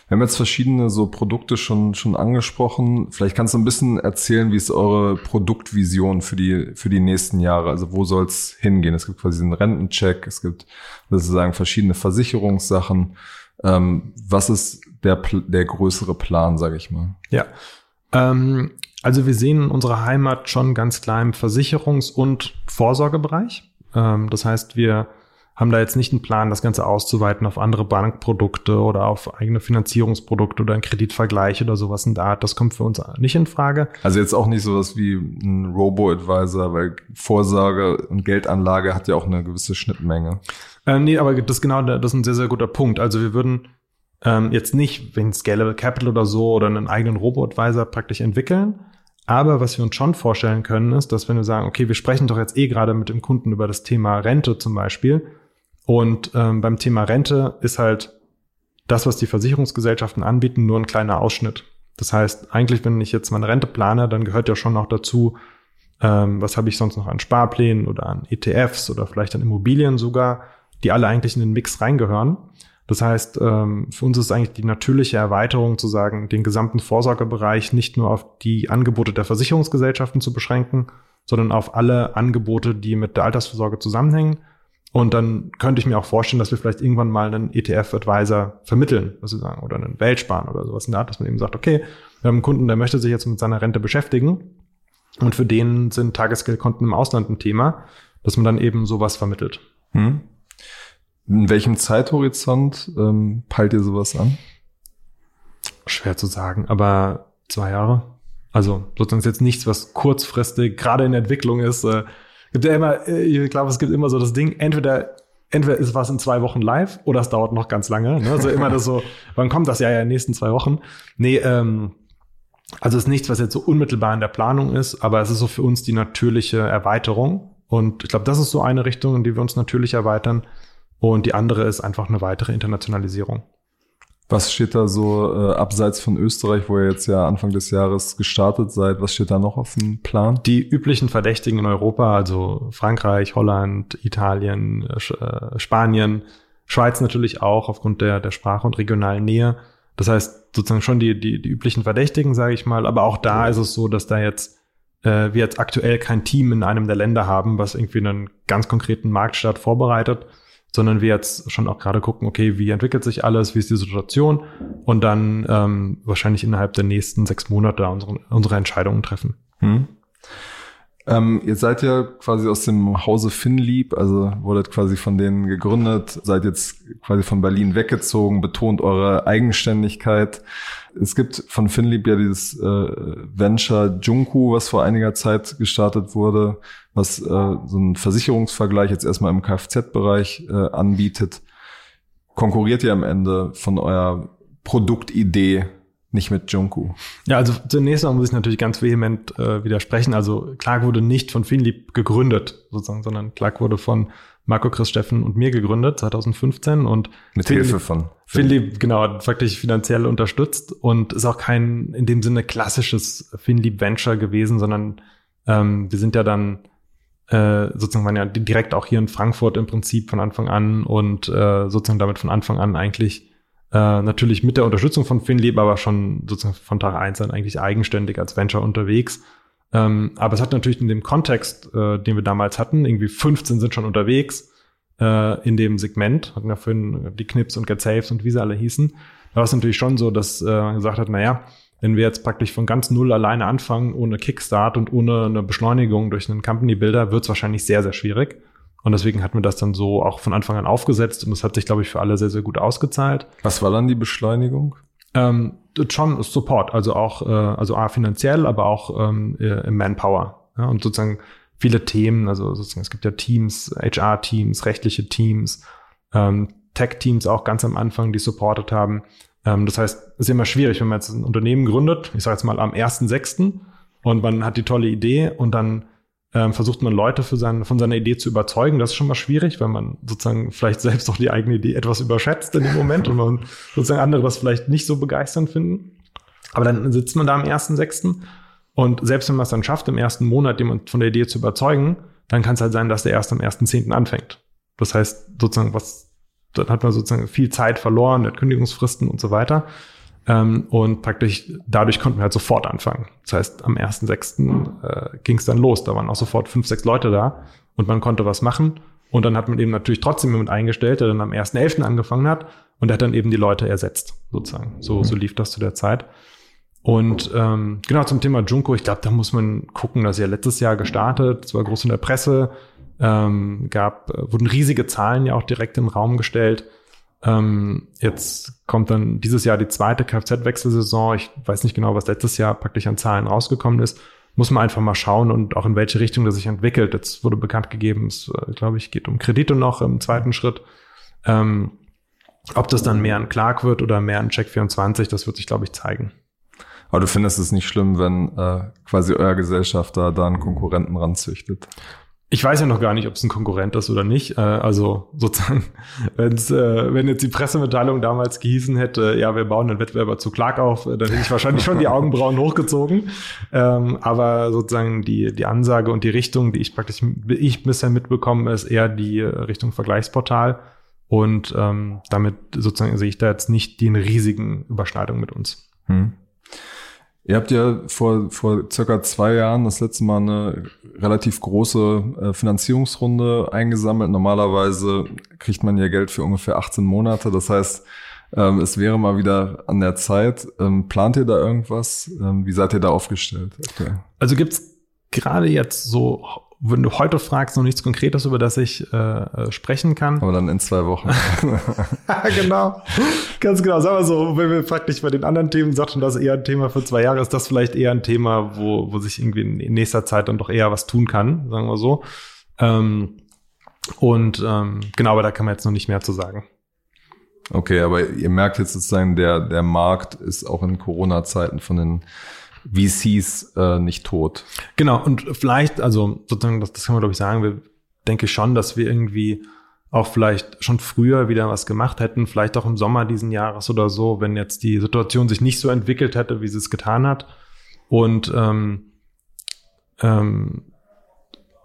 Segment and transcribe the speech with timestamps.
[0.09, 3.11] Wir haben jetzt verschiedene so Produkte schon, schon angesprochen.
[3.11, 7.41] Vielleicht kannst du ein bisschen erzählen, wie ist eure Produktvision für die, für die nächsten
[7.41, 7.71] Jahre?
[7.71, 8.95] Also wo soll es hingehen?
[8.95, 10.67] Es gibt quasi einen Rentencheck, es gibt
[11.09, 13.17] sozusagen verschiedene Versicherungssachen.
[13.63, 17.15] Ähm, was ist der, der größere Plan, sage ich mal?
[17.31, 17.47] Ja.
[18.13, 23.71] Ähm, also wir sehen unsere Heimat schon ganz klar im Versicherungs- und Vorsorgebereich.
[23.95, 25.09] Ähm, das heißt, wir
[25.57, 29.61] haben da jetzt nicht einen Plan, das Ganze auszuweiten auf andere Bankprodukte oder auf eigene
[29.61, 32.43] Finanzierungsprodukte oder einen Kreditvergleich oder sowas in der Art.
[32.43, 33.89] Das kommt für uns nicht in Frage.
[34.03, 39.27] Also jetzt auch nicht sowas wie ein Robo-Advisor, weil Vorsorge und Geldanlage hat ja auch
[39.27, 40.41] eine gewisse Schnittmenge.
[40.87, 42.99] Äh, nee, aber das genau, das ist ein sehr, sehr guter Punkt.
[42.99, 43.69] Also wir würden
[44.25, 48.81] ähm, jetzt nicht wenn Scalable Capital oder so oder einen eigenen Robo-Advisor praktisch entwickeln.
[49.27, 52.27] Aber was wir uns schon vorstellen können, ist, dass wenn wir sagen, okay, wir sprechen
[52.27, 55.25] doch jetzt eh gerade mit dem Kunden über das Thema Rente zum Beispiel,
[55.87, 58.13] und ähm, beim Thema Rente ist halt
[58.87, 61.65] das, was die Versicherungsgesellschaften anbieten, nur ein kleiner Ausschnitt.
[61.97, 65.37] Das heißt, eigentlich, wenn ich jetzt meine Rente plane, dann gehört ja schon noch dazu,
[66.01, 69.97] ähm, was habe ich sonst noch an Sparplänen oder an ETFs oder vielleicht an Immobilien
[69.97, 70.45] sogar,
[70.83, 72.37] die alle eigentlich in den Mix reingehören.
[72.87, 77.73] Das heißt, ähm, für uns ist eigentlich die natürliche Erweiterung zu sagen, den gesamten Vorsorgebereich
[77.73, 80.89] nicht nur auf die Angebote der Versicherungsgesellschaften zu beschränken,
[81.25, 84.39] sondern auf alle Angebote, die mit der Altersvorsorge zusammenhängen
[84.95, 89.19] und dann könnte ich mir auch vorstellen, dass wir vielleicht irgendwann mal einen ETF-Advisor vermitteln,
[89.21, 91.57] was Sie sagen, oder einen Weltsparen oder sowas in der Art, dass man eben sagt,
[91.57, 91.83] okay,
[92.21, 94.55] wir haben einen Kunden, der möchte sich jetzt mit seiner Rente beschäftigen.
[95.19, 97.87] Und für den sind Tagesgeldkonten im Ausland ein Thema,
[98.23, 99.59] dass man dann eben sowas vermittelt.
[99.91, 100.21] Hm.
[101.27, 104.39] In welchem Zeithorizont ähm, peilt ihr sowas an?
[105.87, 108.15] Schwer zu sagen, aber zwei Jahre.
[108.53, 111.83] Also sozusagen ist jetzt nichts, was kurzfristig gerade in Entwicklung ist.
[111.83, 112.05] Äh,
[112.55, 115.17] gibt ja immer, äh, ich glaube, es gibt immer so das Ding, entweder
[115.51, 118.21] entweder ist was in zwei Wochen live oder es dauert noch ganz lange.
[118.21, 118.31] Ne?
[118.31, 119.03] Also immer das so,
[119.35, 120.81] wann kommt das ja ja in den nächsten zwei Wochen?
[121.17, 121.93] Nee, ähm,
[122.81, 125.39] also es ist nichts, was jetzt so unmittelbar in der Planung ist, aber es ist
[125.39, 127.55] so für uns die natürliche Erweiterung.
[127.69, 130.45] Und ich glaube, das ist so eine Richtung, in die wir uns natürlich erweitern.
[130.99, 133.43] Und die andere ist einfach eine weitere Internationalisierung.
[134.29, 138.17] Was steht da so äh, abseits von Österreich, wo ihr jetzt ja Anfang des Jahres
[138.17, 139.01] gestartet seid?
[139.01, 140.41] Was steht da noch auf dem Plan?
[140.47, 146.23] Die üblichen Verdächtigen in Europa, also Frankreich, Holland, Italien, äh, äh Spanien,
[146.67, 149.57] Schweiz natürlich auch aufgrund der, der Sprache und regionalen Nähe.
[149.97, 153.49] Das heißt, sozusagen schon die, die, die üblichen Verdächtigen, sage ich mal, aber auch da
[153.49, 154.59] ist es so, dass da jetzt
[155.03, 158.69] äh, wir jetzt aktuell kein Team in einem der Länder haben, was irgendwie einen ganz
[158.69, 160.27] konkreten Marktstart vorbereitet,
[160.75, 163.77] sondern wir jetzt schon auch gerade gucken, okay, wie entwickelt sich alles, wie ist die
[163.77, 164.43] Situation
[164.85, 169.37] und dann ähm, wahrscheinlich innerhalb der nächsten sechs Monate unsere, unsere Entscheidungen treffen.
[169.61, 169.87] Hm.
[171.07, 176.19] Ähm, ihr seid ja quasi aus dem Hause Finlieb, also wurdet quasi von denen gegründet,
[176.23, 180.43] seid jetzt quasi von Berlin weggezogen, betont eure Eigenständigkeit.
[180.99, 186.59] Es gibt von Finlieb ja dieses äh, Venture Junku, was vor einiger Zeit gestartet wurde,
[186.95, 191.43] was äh, so einen Versicherungsvergleich jetzt erstmal im Kfz-Bereich äh, anbietet.
[192.29, 194.31] Konkurriert ihr am Ende von eurer
[194.65, 195.67] Produktidee
[196.15, 196.91] nicht mit Junku.
[197.27, 200.15] Ja, also zunächst mal muss ich natürlich ganz vehement äh, widersprechen.
[200.15, 204.11] Also Clark wurde nicht von Finlieb gegründet, sozusagen, sondern Clark wurde von
[204.47, 209.59] Marco Chris Steffen und mir gegründet, 2015 und mit Finlieb, Hilfe von Finlieb, genau, faktisch
[209.59, 215.01] finanziell unterstützt und ist auch kein in dem Sinne klassisches Finlieb Venture gewesen, sondern
[215.47, 216.61] ähm, wir sind ja dann
[217.29, 221.29] äh, sozusagen waren ja direkt auch hier in Frankfurt im Prinzip von Anfang an und
[221.29, 223.34] äh, sozusagen damit von Anfang an eigentlich
[223.75, 227.61] äh, natürlich mit der Unterstützung von Finlieb, aber schon sozusagen von Tag eins an eigentlich
[227.61, 229.23] eigenständig als Venture unterwegs.
[229.73, 233.59] Ähm, aber es hat natürlich in dem Kontext, äh, den wir damals hatten, irgendwie 15
[233.59, 234.53] sind schon unterwegs
[235.01, 238.41] äh, in dem Segment, hatten ja vorhin die Knips und Get Saves und wie sie
[238.41, 238.91] alle hießen.
[239.33, 241.43] Da war es natürlich schon so, dass äh, man gesagt hat, naja,
[241.81, 246.13] wenn wir jetzt praktisch von ganz null alleine anfangen, ohne Kickstart und ohne eine Beschleunigung
[246.13, 248.37] durch einen Company Builder, wird es wahrscheinlich sehr, sehr schwierig.
[248.85, 251.55] Und deswegen hat mir das dann so auch von Anfang an aufgesetzt und es hat
[251.55, 253.27] sich, glaube ich, für alle sehr, sehr gut ausgezahlt.
[253.43, 254.77] Was war dann die Beschleunigung?
[255.15, 255.55] Ähm,
[255.89, 260.51] schon Support, also auch, äh, also A, finanziell, aber auch ähm, äh, im Manpower.
[260.59, 261.19] Ja, und sozusagen
[261.57, 265.65] viele Themen, also sozusagen, es gibt ja Teams, HR-Teams, rechtliche Teams,
[266.13, 269.03] ähm, Tech-Teams auch ganz am Anfang, die supportet haben.
[269.47, 272.35] Ähm, das heißt, es ist immer schwierig, wenn man jetzt ein Unternehmen gründet, ich sage
[272.35, 273.61] jetzt mal am 1.6.
[274.03, 275.87] und man hat die tolle Idee und dann
[276.35, 278.81] ähm, versucht man Leute für sein, von seiner Idee zu überzeugen.
[278.81, 282.01] Das ist schon mal schwierig, weil man sozusagen vielleicht selbst auch die eigene Idee etwas
[282.01, 283.41] überschätzt in dem Moment und man
[283.75, 285.99] sozusagen andere das vielleicht nicht so begeisternd finden.
[286.53, 288.17] Aber dann sitzt man da am 1.6.
[288.75, 291.39] und selbst wenn man es dann schafft, im ersten Monat jemand von der Idee zu
[291.39, 291.97] überzeugen,
[292.29, 293.93] dann kann es halt sein, dass der erst am 1.10.
[293.93, 294.41] anfängt.
[294.77, 296.11] Das heißt, sozusagen, was,
[296.53, 299.67] dann hat man sozusagen viel Zeit verloren, hat Kündigungsfristen und so weiter.
[300.27, 303.07] Ähm, und praktisch dadurch konnten wir halt sofort anfangen.
[303.23, 304.83] Das heißt, am 1.6.
[304.83, 305.85] Äh, ging es dann los.
[305.85, 307.43] Da waren auch sofort fünf, sechs Leute da
[307.77, 308.81] und man konnte was machen.
[309.11, 311.83] Und dann hat man eben natürlich trotzdem jemand eingestellt, der dann am 1.11.
[311.83, 312.47] angefangen hat
[312.81, 314.77] und der hat dann eben die Leute ersetzt, sozusagen.
[314.81, 316.05] So, so lief das zu der Zeit.
[316.83, 320.61] Und ähm, genau zum Thema Junko, ich glaube, da muss man gucken, dass ja letztes
[320.61, 322.51] Jahr gestartet, es war groß in der Presse,
[323.01, 326.65] ähm, gab, äh, wurden riesige Zahlen ja auch direkt in den Raum gestellt.
[327.25, 331.17] Ähm, jetzt kommt dann dieses Jahr die zweite Kfz-Wechselsaison.
[331.17, 333.99] Ich weiß nicht genau, was letztes Jahr praktisch an Zahlen rausgekommen ist.
[334.37, 336.93] Muss man einfach mal schauen und auch in welche Richtung das sich entwickelt.
[336.93, 340.61] Jetzt wurde bekannt gegeben, es, äh, glaube ich, geht um Kredite noch im zweiten Schritt.
[341.25, 341.73] Ähm,
[342.55, 345.47] ob das dann mehr ein Clark wird oder mehr ein Check 24, das wird sich,
[345.47, 346.13] glaube ich, zeigen.
[346.91, 351.67] Aber du findest es nicht schlimm, wenn äh, quasi euer Gesellschafter da einen Konkurrenten ranzüchtet?
[352.35, 354.37] Ich weiß ja noch gar nicht, ob es ein Konkurrent ist oder nicht.
[354.37, 355.65] Äh, also sozusagen,
[356.17, 360.33] wenn's, äh, wenn jetzt die Pressemitteilung damals gehießen hätte, ja, wir bauen einen Wettbewerber zu
[360.33, 363.11] Clark auf, äh, dann hätte ich wahrscheinlich schon die Augenbrauen hochgezogen.
[363.53, 368.53] Ähm, aber sozusagen die, die Ansage und die Richtung, die ich praktisch ich bisher mitbekomme,
[368.53, 370.59] ist eher die Richtung Vergleichsportal.
[371.07, 375.71] Und ähm, damit sozusagen sehe ich da jetzt nicht die riesigen Überschneidungen mit uns.
[375.87, 376.15] Hm.
[377.27, 380.65] Ihr habt ja vor, vor circa zwei Jahren das letzte Mal eine
[380.97, 384.11] relativ große äh, Finanzierungsrunde eingesammelt.
[384.11, 385.07] Normalerweise
[385.39, 387.31] kriegt man ja Geld für ungefähr 18 Monate.
[387.31, 387.83] Das heißt,
[388.37, 390.47] ähm, es wäre mal wieder an der Zeit.
[390.61, 392.11] Ähm, plant ihr da irgendwas?
[392.21, 393.53] Ähm, wie seid ihr da aufgestellt?
[393.71, 393.95] Okay.
[394.19, 394.75] Also gibt's
[395.11, 396.27] gerade jetzt so
[396.61, 400.23] wenn du heute fragst, noch nichts Konkretes, über das ich äh, äh sprechen kann.
[400.23, 401.11] Aber dann in zwei Wochen.
[402.37, 402.81] genau.
[403.41, 403.81] Ganz genau.
[403.81, 406.45] Sagen wir so, wenn wir praktisch bei den anderen Themen sagten, das ist eher ein
[406.45, 409.75] Thema für zwei Jahre, ist das vielleicht eher ein Thema, wo, wo sich irgendwie in
[409.75, 412.03] nächster Zeit dann doch eher was tun kann, sagen wir so.
[412.59, 413.19] Ähm,
[413.99, 416.45] und ähm, genau, aber da kann man jetzt noch nicht mehr zu sagen.
[417.51, 422.05] Okay, aber ihr merkt jetzt sozusagen, der, der Markt ist auch in Corona-Zeiten von den
[422.73, 424.45] VCs äh, nicht tot.
[424.77, 427.61] Genau, und vielleicht, also sozusagen, das, das kann man glaube ich sagen, wir
[428.07, 429.45] denke schon, dass wir irgendwie
[429.91, 433.89] auch vielleicht schon früher wieder was gemacht hätten, vielleicht auch im Sommer diesen Jahres oder
[433.89, 437.29] so, wenn jetzt die Situation sich nicht so entwickelt hätte, wie sie es getan hat.
[437.89, 438.93] Und ähm,
[440.01, 440.65] ähm,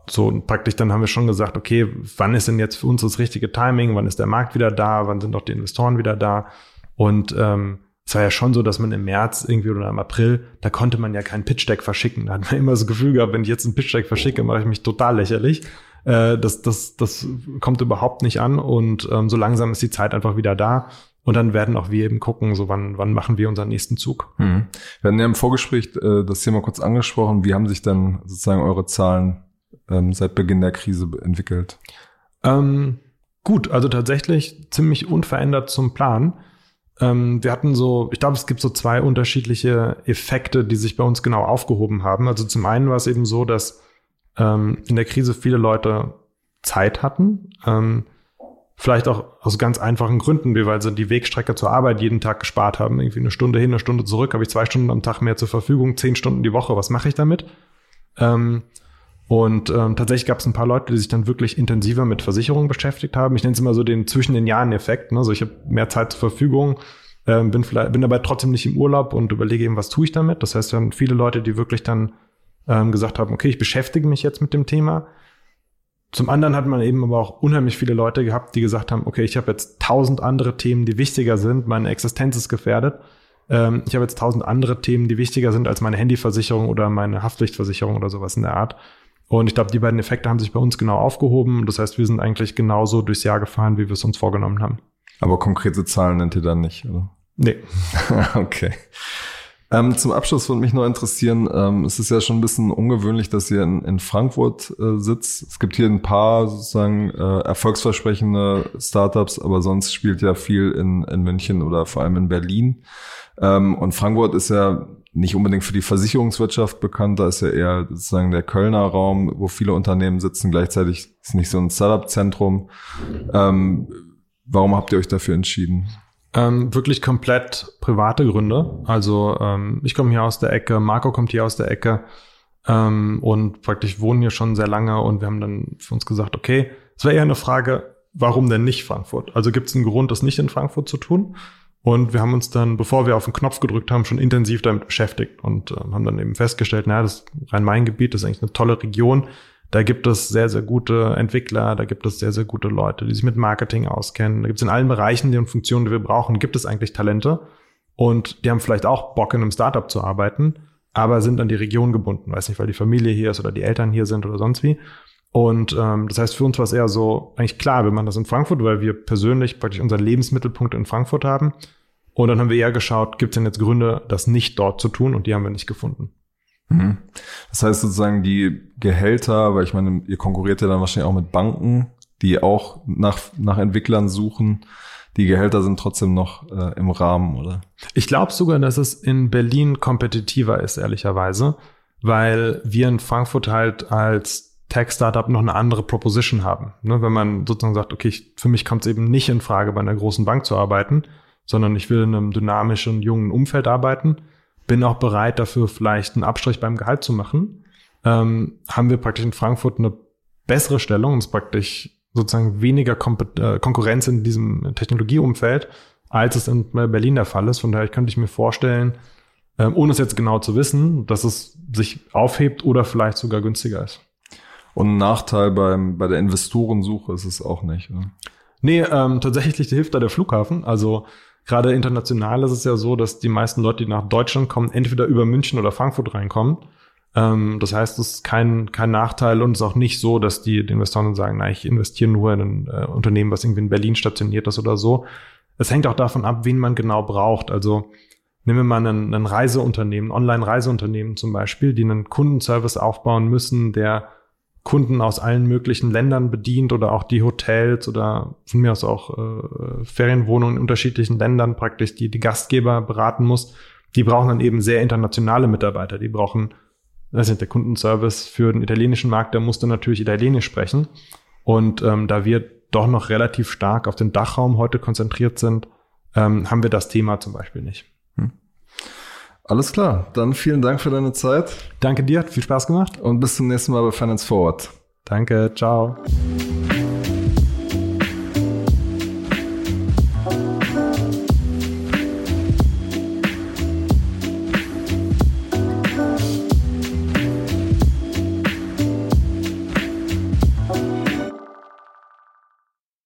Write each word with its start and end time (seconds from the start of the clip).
so 0.07 0.43
praktisch 0.45 0.75
dann 0.75 0.91
haben 0.91 1.01
wir 1.01 1.07
schon 1.07 1.27
gesagt, 1.27 1.57
okay, 1.57 1.87
wann 2.17 2.35
ist 2.35 2.47
denn 2.47 2.59
jetzt 2.59 2.75
für 2.75 2.87
uns 2.87 3.01
das 3.01 3.17
richtige 3.17 3.51
Timing, 3.51 3.95
wann 3.95 4.05
ist 4.07 4.19
der 4.19 4.27
Markt 4.27 4.53
wieder 4.53 4.69
da, 4.71 5.07
wann 5.07 5.21
sind 5.21 5.35
auch 5.35 5.41
die 5.41 5.53
Investoren 5.53 5.97
wieder 5.97 6.15
da? 6.15 6.49
Und 6.95 7.33
ähm, 7.37 7.79
es 8.09 8.15
war 8.15 8.23
ja 8.23 8.31
schon 8.31 8.55
so, 8.55 8.63
dass 8.63 8.79
man 8.79 8.91
im 8.91 9.05
März 9.05 9.45
irgendwie 9.47 9.69
oder 9.69 9.87
im 9.87 9.99
April, 9.99 10.43
da 10.61 10.71
konnte 10.71 10.99
man 10.99 11.13
ja 11.13 11.21
kein 11.21 11.45
Pitch-Deck 11.45 11.83
verschicken. 11.83 12.25
Da 12.25 12.33
hat 12.33 12.51
man 12.51 12.55
immer 12.59 12.71
das 12.71 12.87
Gefühl 12.87 13.13
gehabt, 13.13 13.33
wenn 13.33 13.43
ich 13.43 13.47
jetzt 13.47 13.65
ein 13.65 13.75
Pitch-Deck 13.75 14.07
verschicke, 14.07 14.43
mache 14.43 14.61
ich 14.61 14.65
mich 14.65 14.81
total 14.81 15.17
lächerlich. 15.17 15.61
Äh, 16.05 16.39
das, 16.39 16.63
das, 16.63 16.97
das 16.97 17.27
kommt 17.59 17.81
überhaupt 17.81 18.23
nicht 18.23 18.41
an 18.41 18.57
und 18.57 19.07
ähm, 19.11 19.29
so 19.29 19.37
langsam 19.37 19.71
ist 19.71 19.83
die 19.83 19.91
Zeit 19.91 20.15
einfach 20.15 20.37
wieder 20.37 20.55
da. 20.55 20.89
Und 21.23 21.35
dann 21.35 21.53
werden 21.53 21.77
auch 21.77 21.91
wir 21.91 22.03
eben 22.03 22.19
gucken, 22.19 22.55
so 22.55 22.67
wann, 22.67 22.97
wann 22.97 23.13
machen 23.13 23.37
wir 23.37 23.47
unseren 23.47 23.67
nächsten 23.67 23.95
Zug. 23.95 24.33
Mhm. 24.39 24.65
Wir 25.01 25.09
hatten 25.09 25.19
ja 25.19 25.25
im 25.25 25.35
Vorgespräch 25.35 25.95
äh, 26.01 26.23
das 26.25 26.41
Thema 26.41 26.63
kurz 26.63 26.79
angesprochen. 26.79 27.45
Wie 27.45 27.53
haben 27.53 27.67
sich 27.67 27.83
dann 27.83 28.23
sozusagen 28.25 28.63
eure 28.63 28.87
Zahlen 28.87 29.43
ähm, 29.87 30.13
seit 30.13 30.33
Beginn 30.33 30.61
der 30.61 30.71
Krise 30.71 31.07
entwickelt? 31.21 31.77
Ähm, 32.43 33.01
gut, 33.43 33.69
also 33.69 33.87
tatsächlich 33.87 34.71
ziemlich 34.71 35.11
unverändert 35.11 35.69
zum 35.69 35.93
Plan. 35.93 36.33
Ähm, 37.01 37.43
wir 37.43 37.51
hatten 37.51 37.75
so, 37.75 38.09
ich 38.11 38.19
glaube, 38.19 38.35
es 38.35 38.47
gibt 38.47 38.59
so 38.59 38.69
zwei 38.69 39.01
unterschiedliche 39.01 39.97
Effekte, 40.05 40.63
die 40.63 40.75
sich 40.75 40.97
bei 40.97 41.03
uns 41.03 41.23
genau 41.23 41.43
aufgehoben 41.43 42.03
haben. 42.03 42.27
Also 42.27 42.45
zum 42.45 42.65
einen 42.65 42.89
war 42.89 42.97
es 42.97 43.07
eben 43.07 43.25
so, 43.25 43.45
dass 43.45 43.81
ähm, 44.37 44.79
in 44.87 44.95
der 44.95 45.05
Krise 45.05 45.33
viele 45.33 45.57
Leute 45.57 46.13
Zeit 46.61 47.01
hatten. 47.01 47.51
Ähm, 47.65 48.05
vielleicht 48.75 49.07
auch 49.07 49.25
aus 49.41 49.57
ganz 49.57 49.77
einfachen 49.77 50.19
Gründen, 50.19 50.55
wie 50.55 50.65
weil 50.65 50.81
sie 50.81 50.93
die 50.93 51.09
Wegstrecke 51.09 51.53
zur 51.55 51.69
Arbeit 51.71 52.01
jeden 52.01 52.21
Tag 52.21 52.39
gespart 52.39 52.79
haben. 52.79 52.99
Irgendwie 52.99 53.19
eine 53.19 53.31
Stunde 53.31 53.59
hin, 53.59 53.71
eine 53.71 53.79
Stunde 53.79 54.05
zurück, 54.05 54.33
habe 54.33 54.43
ich 54.43 54.49
zwei 54.49 54.65
Stunden 54.65 54.89
am 54.89 55.01
Tag 55.01 55.21
mehr 55.21 55.35
zur 55.35 55.49
Verfügung, 55.49 55.97
zehn 55.97 56.15
Stunden 56.15 56.43
die 56.43 56.53
Woche. 56.53 56.75
Was 56.75 56.89
mache 56.89 57.09
ich 57.09 57.15
damit? 57.15 57.45
Ähm, 58.17 58.63
und 59.29 59.69
ähm, 59.69 59.95
tatsächlich 59.95 60.25
gab 60.25 60.39
es 60.39 60.47
ein 60.47 60.53
paar 60.53 60.65
Leute, 60.65 60.91
die 60.91 60.97
sich 60.97 61.07
dann 61.07 61.27
wirklich 61.27 61.59
intensiver 61.59 62.03
mit 62.03 62.23
Versicherungen 62.23 62.67
beschäftigt 62.67 63.15
haben. 63.15 63.35
Ich 63.35 63.43
nenne 63.43 63.53
es 63.53 63.59
immer 63.59 63.75
so 63.75 63.83
den 63.83 64.07
zwischen 64.07 64.33
den 64.33 64.47
Jahren 64.47 64.71
Effekt. 64.71 65.11
Ne? 65.11 65.19
Also 65.19 65.31
ich 65.31 65.41
habe 65.41 65.51
mehr 65.67 65.87
Zeit 65.87 66.13
zur 66.13 66.31
Verfügung, 66.31 66.79
ähm, 67.27 67.51
bin 67.51 67.63
vielleicht 67.63 67.91
bin 67.91 68.01
dabei 68.01 68.17
trotzdem 68.17 68.49
nicht 68.49 68.65
im 68.65 68.75
Urlaub 68.75 69.13
und 69.13 69.31
überlege 69.31 69.63
eben, 69.63 69.75
was 69.75 69.89
tue 69.89 70.05
ich 70.05 70.11
damit. 70.11 70.41
Das 70.41 70.55
heißt, 70.55 70.73
dann 70.73 70.93
viele 70.93 71.13
Leute, 71.13 71.43
die 71.43 71.57
wirklich 71.57 71.83
dann 71.83 72.13
ähm, 72.67 72.91
gesagt 72.91 73.19
haben, 73.19 73.31
okay, 73.31 73.49
ich 73.49 73.59
beschäftige 73.59 74.07
mich 74.07 74.23
jetzt 74.23 74.41
mit 74.41 74.51
dem 74.51 74.65
Thema. 74.65 75.05
Zum 76.11 76.27
anderen 76.27 76.55
hat 76.55 76.65
man 76.65 76.81
eben 76.81 77.03
aber 77.03 77.19
auch 77.19 77.43
unheimlich 77.43 77.77
viele 77.77 77.93
Leute 77.93 78.25
gehabt, 78.25 78.55
die 78.55 78.61
gesagt 78.61 78.91
haben, 78.91 79.05
okay, 79.05 79.21
ich 79.23 79.37
habe 79.37 79.51
jetzt 79.51 79.79
tausend 79.79 80.23
andere 80.23 80.57
Themen, 80.57 80.85
die 80.85 80.97
wichtiger 80.97 81.37
sind, 81.37 81.67
meine 81.67 81.89
Existenz 81.89 82.35
ist 82.35 82.49
gefährdet. 82.49 82.95
Ähm, 83.47 83.83
ich 83.87 83.93
habe 83.93 84.05
jetzt 84.05 84.17
tausend 84.17 84.43
andere 84.43 84.81
Themen, 84.81 85.07
die 85.07 85.19
wichtiger 85.19 85.51
sind 85.51 85.67
als 85.67 85.81
meine 85.81 85.97
Handyversicherung 85.97 86.67
oder 86.67 86.89
meine 86.89 87.21
Haftpflichtversicherung 87.21 87.95
oder 87.95 88.09
sowas 88.09 88.35
in 88.35 88.41
der 88.41 88.57
Art. 88.57 88.75
Und 89.29 89.47
ich 89.47 89.53
glaube, 89.53 89.71
die 89.71 89.79
beiden 89.79 89.99
Effekte 89.99 90.27
haben 90.27 90.39
sich 90.39 90.51
bei 90.51 90.59
uns 90.59 90.77
genau 90.77 90.97
aufgehoben. 90.97 91.65
Das 91.67 91.79
heißt, 91.79 91.97
wir 91.97 92.05
sind 92.05 92.19
eigentlich 92.19 92.55
genauso 92.55 93.01
durchs 93.01 93.23
Jahr 93.23 93.39
gefahren, 93.39 93.77
wie 93.77 93.87
wir 93.87 93.93
es 93.93 94.03
uns 94.03 94.17
vorgenommen 94.17 94.61
haben. 94.61 94.79
Aber 95.21 95.37
konkrete 95.37 95.85
Zahlen 95.85 96.17
nennt 96.17 96.35
ihr 96.35 96.41
dann 96.41 96.61
nicht, 96.61 96.85
oder? 96.85 97.09
Nee. 97.35 97.57
okay. 98.35 98.73
Ähm, 99.71 99.95
zum 99.97 100.11
Abschluss 100.11 100.49
würde 100.49 100.61
mich 100.61 100.73
noch 100.73 100.85
interessieren, 100.85 101.47
ähm, 101.53 101.85
es 101.85 101.99
ist 101.99 102.09
ja 102.09 102.21
schon 102.21 102.37
ein 102.37 102.41
bisschen 102.41 102.71
ungewöhnlich, 102.71 103.29
dass 103.29 103.51
ihr 103.51 103.61
in, 103.61 103.83
in 103.83 103.99
Frankfurt 103.99 104.73
äh, 104.79 104.97
sitzt. 104.97 105.43
Es 105.43 105.59
gibt 105.59 105.75
hier 105.75 105.85
ein 105.85 106.01
paar 106.01 106.47
sozusagen 106.47 107.11
äh, 107.11 107.39
erfolgsversprechende 107.41 108.71
Startups, 108.79 109.37
aber 109.37 109.61
sonst 109.61 109.93
spielt 109.93 110.23
ja 110.23 110.33
viel 110.33 110.71
in, 110.71 111.03
in 111.03 111.21
München 111.21 111.61
oder 111.61 111.85
vor 111.85 112.01
allem 112.01 112.17
in 112.17 112.29
Berlin. 112.29 112.83
Ähm, 113.39 113.77
und 113.77 113.93
Frankfurt 113.93 114.33
ist 114.33 114.49
ja 114.49 114.87
nicht 115.13 115.35
unbedingt 115.35 115.63
für 115.63 115.73
die 115.73 115.81
Versicherungswirtschaft 115.81 116.79
bekannt, 116.79 117.19
da 117.19 117.27
ist 117.27 117.41
ja 117.41 117.49
eher 117.49 117.87
sozusagen 117.89 118.31
der 118.31 118.43
Kölner 118.43 118.81
Raum, 118.81 119.31
wo 119.35 119.47
viele 119.47 119.73
Unternehmen 119.73 120.19
sitzen. 120.19 120.49
Gleichzeitig 120.49 121.15
ist 121.21 121.35
nicht 121.35 121.49
so 121.49 121.59
ein 121.59 121.69
Startup-Zentrum. 121.69 122.69
Ähm, 123.33 123.87
warum 124.45 124.75
habt 124.75 124.91
ihr 124.91 124.99
euch 124.99 125.07
dafür 125.07 125.35
entschieden? 125.35 125.89
Ähm, 126.33 126.73
wirklich 126.75 127.01
komplett 127.01 127.73
private 127.81 128.25
Gründe. 128.25 128.83
Also 128.85 129.37
ähm, 129.39 129.81
ich 129.83 129.95
komme 129.95 130.11
hier 130.11 130.23
aus 130.23 130.39
der 130.39 130.53
Ecke, 130.53 130.79
Marco 130.79 131.11
kommt 131.11 131.31
hier 131.31 131.43
aus 131.43 131.55
der 131.55 131.71
Ecke 131.71 132.03
ähm, 132.67 133.19
und 133.21 133.61
praktisch 133.63 133.99
wohnen 133.99 134.21
hier 134.21 134.29
schon 134.29 134.55
sehr 134.55 134.67
lange 134.67 135.01
und 135.01 135.21
wir 135.21 135.27
haben 135.27 135.41
dann 135.41 135.77
für 135.79 135.95
uns 135.95 136.05
gesagt, 136.05 136.35
okay, 136.35 136.69
es 136.95 137.03
wäre 137.03 137.15
eher 137.15 137.23
eine 137.23 137.35
Frage, 137.35 137.95
warum 138.13 138.49
denn 138.49 138.63
nicht 138.63 138.83
Frankfurt? 138.83 139.35
Also 139.35 139.51
gibt 139.51 139.69
es 139.69 139.75
einen 139.75 139.85
Grund, 139.85 140.11
das 140.11 140.21
nicht 140.21 140.37
in 140.37 140.49
Frankfurt 140.49 140.87
zu 140.87 140.97
tun? 140.97 141.35
Und 141.81 142.13
wir 142.13 142.19
haben 142.19 142.33
uns 142.33 142.49
dann, 142.49 142.77
bevor 142.77 143.07
wir 143.07 143.15
auf 143.15 143.25
den 143.25 143.33
Knopf 143.33 143.59
gedrückt 143.61 143.89
haben, 143.89 144.03
schon 144.03 144.19
intensiv 144.19 144.61
damit 144.61 144.85
beschäftigt 144.85 145.41
und 145.43 145.71
äh, 145.71 145.75
haben 145.75 146.03
dann 146.03 146.19
eben 146.19 146.35
festgestellt, 146.35 146.87
naja, 146.87 147.03
das 147.03 147.25
Rhein-Main-Gebiet 147.47 148.13
ist 148.15 148.25
eigentlich 148.25 148.41
eine 148.41 148.53
tolle 148.53 148.81
Region. 148.83 149.27
Da 149.71 149.83
gibt 149.83 150.07
es 150.07 150.29
sehr, 150.29 150.49
sehr 150.49 150.63
gute 150.63 151.13
Entwickler, 151.15 151.75
da 151.75 151.85
gibt 151.85 152.05
es 152.05 152.17
sehr, 152.19 152.31
sehr 152.31 152.45
gute 152.45 152.69
Leute, 152.69 153.05
die 153.05 153.13
sich 153.13 153.23
mit 153.23 153.35
Marketing 153.35 153.87
auskennen. 153.87 154.41
Da 154.41 154.47
gibt 154.47 154.57
es 154.57 154.63
in 154.63 154.69
allen 154.69 154.87
Bereichen, 154.87 155.31
die 155.31 155.45
Funktionen, 155.45 155.85
die 155.85 155.91
wir 155.91 155.99
brauchen, 155.99 156.39
gibt 156.39 156.55
es 156.55 156.65
eigentlich 156.65 156.93
Talente. 156.93 157.41
Und 157.95 158.43
die 158.43 158.49
haben 158.49 158.61
vielleicht 158.61 158.85
auch 158.85 159.13
Bock, 159.13 159.33
in 159.33 159.41
einem 159.41 159.51
Startup 159.51 159.89
zu 159.89 160.01
arbeiten, 160.03 160.55
aber 160.93 161.21
sind 161.21 161.39
an 161.39 161.49
die 161.49 161.55
Region 161.55 161.91
gebunden. 161.91 162.31
Weiß 162.31 162.49
nicht, 162.49 162.57
weil 162.57 162.67
die 162.67 162.73
Familie 162.73 163.13
hier 163.13 163.29
ist 163.29 163.39
oder 163.39 163.51
die 163.51 163.61
Eltern 163.61 163.91
hier 163.91 164.05
sind 164.05 164.25
oder 164.25 164.37
sonst 164.37 164.63
wie. 164.63 164.79
Und 165.31 165.75
ähm, 165.79 166.07
das 166.07 166.17
heißt, 166.17 166.35
für 166.35 166.45
uns 166.45 166.57
war 166.57 166.63
es 166.63 166.73
eher 166.73 166.87
so, 166.87 167.33
eigentlich 167.37 167.59
klar, 167.59 167.83
wir 167.83 167.91
machen 167.91 168.07
das 168.07 168.15
in 168.15 168.25
Frankfurt, 168.25 168.63
weil 168.63 168.81
wir 168.81 168.93
persönlich 168.93 169.59
praktisch 169.59 169.81
unseren 169.81 169.99
Lebensmittelpunkt 169.99 170.73
in 170.73 170.85
Frankfurt 170.85 171.23
haben. 171.23 171.53
Und 172.13 172.29
dann 172.29 172.39
haben 172.39 172.49
wir 172.49 172.57
eher 172.57 172.71
geschaut, 172.71 173.19
gibt 173.19 173.33
es 173.33 173.35
denn 173.35 173.45
jetzt 173.45 173.59
Gründe, 173.59 174.01
das 174.07 174.25
nicht 174.25 174.57
dort 174.57 174.81
zu 174.81 174.89
tun? 174.89 175.13
Und 175.13 175.27
die 175.27 175.35
haben 175.35 175.43
wir 175.43 175.51
nicht 175.51 175.67
gefunden. 175.67 176.11
Mhm. 176.69 176.97
Das 177.49 177.63
heißt 177.63 177.81
sozusagen 177.81 178.23
die 178.23 178.61
Gehälter, 178.79 179.55
weil 179.55 179.63
ich 179.63 179.73
meine, 179.73 180.03
ihr 180.07 180.17
konkurriert 180.17 180.61
ja 180.61 180.67
dann 180.67 180.79
wahrscheinlich 180.79 181.09
auch 181.09 181.15
mit 181.15 181.31
Banken, 181.31 181.87
die 182.21 182.41
auch 182.41 182.81
nach, 182.85 183.19
nach 183.37 183.57
Entwicklern 183.57 184.09
suchen. 184.09 184.65
Die 185.17 185.25
Gehälter 185.25 185.61
sind 185.63 185.79
trotzdem 185.79 186.13
noch 186.13 186.49
äh, 186.51 186.77
im 186.77 186.91
Rahmen, 186.91 187.35
oder? 187.35 187.61
Ich 187.93 188.07
glaube 188.07 188.31
sogar, 188.31 188.59
dass 188.59 188.77
es 188.77 188.93
in 188.93 189.29
Berlin 189.29 189.79
kompetitiver 189.79 190.61
ist, 190.61 190.77
ehrlicherweise, 190.77 191.57
weil 192.01 192.61
wir 192.63 192.87
in 192.87 192.99
Frankfurt 192.99 193.47
halt 193.47 193.91
als 193.91 194.49
Tech-Startup 194.69 195.27
noch 195.27 195.39
eine 195.39 195.55
andere 195.55 195.83
Proposition 195.83 196.43
haben. 196.43 196.73
Ne, 196.83 197.01
wenn 197.01 197.11
man 197.11 197.47
sozusagen 197.47 197.73
sagt, 197.73 197.91
okay, 197.91 198.09
ich, 198.09 198.33
für 198.37 198.49
mich 198.49 198.63
kommt 198.65 198.85
es 198.85 198.91
eben 198.91 199.05
nicht 199.05 199.27
in 199.29 199.41
Frage, 199.41 199.73
bei 199.73 199.81
einer 199.81 199.95
großen 199.95 200.25
Bank 200.25 200.45
zu 200.45 200.55
arbeiten, 200.55 201.03
sondern 201.45 201.75
ich 201.75 201.89
will 201.89 202.03
in 202.03 202.13
einem 202.13 202.31
dynamischen, 202.31 203.01
jungen 203.01 203.31
Umfeld 203.31 203.67
arbeiten, 203.67 204.17
bin 204.69 204.83
auch 204.83 204.99
bereit 204.99 205.39
dafür 205.39 205.67
vielleicht 205.67 206.15
einen 206.15 206.23
Abstrich 206.23 206.61
beim 206.61 206.77
Gehalt 206.77 207.03
zu 207.03 207.11
machen, 207.11 207.65
ähm, 208.05 208.59
haben 208.69 208.89
wir 208.89 208.97
praktisch 208.97 209.25
in 209.25 209.33
Frankfurt 209.33 209.79
eine 209.79 209.91
bessere 210.47 210.79
Stellung, 210.79 211.13
und 211.13 211.19
es 211.19 211.27
praktisch 211.27 211.89
sozusagen 212.13 212.61
weniger 212.61 212.93
äh, 212.93 213.59
Konkurrenz 213.59 214.07
in 214.07 214.23
diesem 214.23 214.73
Technologieumfeld, 214.75 215.67
als 216.09 216.35
es 216.35 216.47
in 216.47 216.71
Berlin 216.71 217.15
der 217.15 217.25
Fall 217.25 217.47
ist. 217.49 217.59
Von 217.59 217.71
daher 217.71 217.87
könnte 217.87 218.09
ich 218.09 218.17
mir 218.17 218.27
vorstellen, 218.27 218.93
ähm, 219.57 219.75
ohne 219.75 219.91
es 219.91 219.97
jetzt 219.97 220.15
genau 220.15 220.39
zu 220.39 220.55
wissen, 220.55 221.05
dass 221.07 221.23
es 221.23 221.57
sich 221.73 221.99
aufhebt 222.13 222.63
oder 222.63 222.85
vielleicht 222.85 223.17
sogar 223.17 223.41
günstiger 223.41 223.83
ist. 223.83 223.99
Und 224.75 224.87
ein 224.87 224.97
Nachteil 224.97 225.51
beim, 225.51 225.97
bei 225.97 226.07
der 226.07 226.19
Investorensuche 226.19 227.13
ist 227.13 227.25
es 227.25 227.41
auch 227.41 227.63
nicht. 227.63 227.89
Oder? 227.89 228.11
Nee, 228.61 228.81
ähm, 228.81 229.19
tatsächlich 229.19 229.69
hilft 229.69 229.95
da 229.95 229.99
der 229.99 230.09
Flughafen. 230.09 230.63
Also 230.63 231.05
gerade 231.49 231.73
international 231.73 232.43
ist 232.43 232.51
es 232.51 232.63
ja 232.63 232.77
so, 232.77 232.95
dass 232.95 233.19
die 233.19 233.27
meisten 233.27 233.63
Leute, 233.63 233.83
die 233.83 233.89
nach 233.89 234.07
Deutschland 234.07 234.49
kommen, 234.49 234.71
entweder 234.71 235.05
über 235.05 235.25
München 235.25 235.57
oder 235.57 235.71
Frankfurt 235.71 236.13
reinkommen. 236.13 236.57
Ähm, 237.15 237.57
das 237.59 237.73
heißt, 237.73 237.97
es 237.97 238.11
ist 238.11 238.23
kein, 238.23 238.71
kein 238.71 238.91
Nachteil 238.91 239.41
und 239.41 239.53
es 239.53 239.57
ist 239.57 239.67
auch 239.67 239.75
nicht 239.75 239.99
so, 239.99 240.19
dass 240.19 240.43
die, 240.43 240.63
die 240.63 240.73
Investoren 240.73 241.15
sagen, 241.15 241.39
na, 241.39 241.49
ich 241.49 241.65
investiere 241.65 242.11
nur 242.11 242.31
in 242.33 242.39
ein 242.39 242.67
äh, 242.67 242.85
Unternehmen, 242.85 243.31
was 243.31 243.43
irgendwie 243.43 243.61
in 243.61 243.69
Berlin 243.69 243.95
stationiert 243.95 244.47
ist 244.47 244.59
oder 244.59 244.77
so. 244.77 245.05
Es 245.57 245.71
hängt 245.71 245.87
auch 245.87 245.95
davon 245.95 246.23
ab, 246.23 246.45
wen 246.45 246.59
man 246.59 246.75
genau 246.75 247.01
braucht. 247.01 247.49
Also 247.49 247.89
nehmen 248.45 248.59
wir 248.59 248.63
mal 248.63 248.85
ein, 248.85 249.15
ein 249.15 249.25
Reiseunternehmen, 249.25 250.11
Online-Reiseunternehmen 250.11 251.17
zum 251.17 251.33
Beispiel, 251.33 251.73
die 251.73 251.83
einen 251.83 252.09
Kundenservice 252.09 252.77
aufbauen 252.77 253.27
müssen, 253.27 253.73
der 253.73 254.07
Kunden 254.69 255.01
aus 255.01 255.17
allen 255.17 255.47
möglichen 255.47 255.89
Ländern 255.89 256.29
bedient 256.29 256.71
oder 256.73 256.91
auch 256.91 257.01
die 257.01 257.23
Hotels 257.23 257.87
oder 257.87 258.35
von 258.45 258.59
mir 258.59 258.71
aus 258.71 258.83
auch 258.83 259.17
äh, 259.17 259.83
Ferienwohnungen 259.83 260.57
in 260.57 260.61
unterschiedlichen 260.61 261.17
Ländern 261.17 261.55
praktisch, 261.55 261.95
die 261.95 262.11
die 262.11 262.19
Gastgeber 262.19 262.79
beraten 262.79 263.25
muss. 263.25 263.55
Die 263.95 264.03
brauchen 264.03 264.27
dann 264.27 264.41
eben 264.41 264.61
sehr 264.61 264.83
internationale 264.83 265.47
Mitarbeiter. 265.47 265.97
Die 265.97 266.07
brauchen, 266.07 266.53
das 267.11 267.29
ist 267.29 267.41
der 267.41 267.47
Kundenservice 267.47 268.27
für 268.27 268.53
den 268.53 268.61
italienischen 268.61 269.09
Markt, 269.09 269.33
der 269.33 269.41
musste 269.41 269.65
natürlich 269.65 270.01
Italienisch 270.01 270.45
sprechen. 270.45 270.87
Und 271.43 271.81
ähm, 271.81 272.07
da 272.07 272.23
wir 272.23 272.47
doch 272.69 272.85
noch 272.85 273.09
relativ 273.09 273.49
stark 273.49 273.87
auf 273.87 273.95
den 273.95 274.11
Dachraum 274.11 274.59
heute 274.59 274.77
konzentriert 274.77 275.39
sind, 275.39 275.67
ähm, 276.15 276.51
haben 276.51 276.61
wir 276.61 276.69
das 276.69 276.89
Thema 276.89 277.19
zum 277.19 277.33
Beispiel 277.33 277.63
nicht. 277.63 277.85
Alles 279.49 279.71
klar, 279.71 280.05
dann 280.13 280.35
vielen 280.35 280.61
Dank 280.61 280.79
für 280.79 280.91
deine 280.91 281.11
Zeit. 281.11 281.51
Danke 281.79 282.03
dir, 282.03 282.19
hat 282.19 282.29
viel 282.29 282.43
Spaß 282.43 282.67
gemacht. 282.67 283.01
Und 283.01 283.19
bis 283.19 283.35
zum 283.35 283.47
nächsten 283.47 283.71
Mal 283.71 283.81
bei 283.81 283.91
Finance 283.91 284.25
Forward. 284.25 284.69
Danke, 285.05 285.51
ciao. 285.55 285.97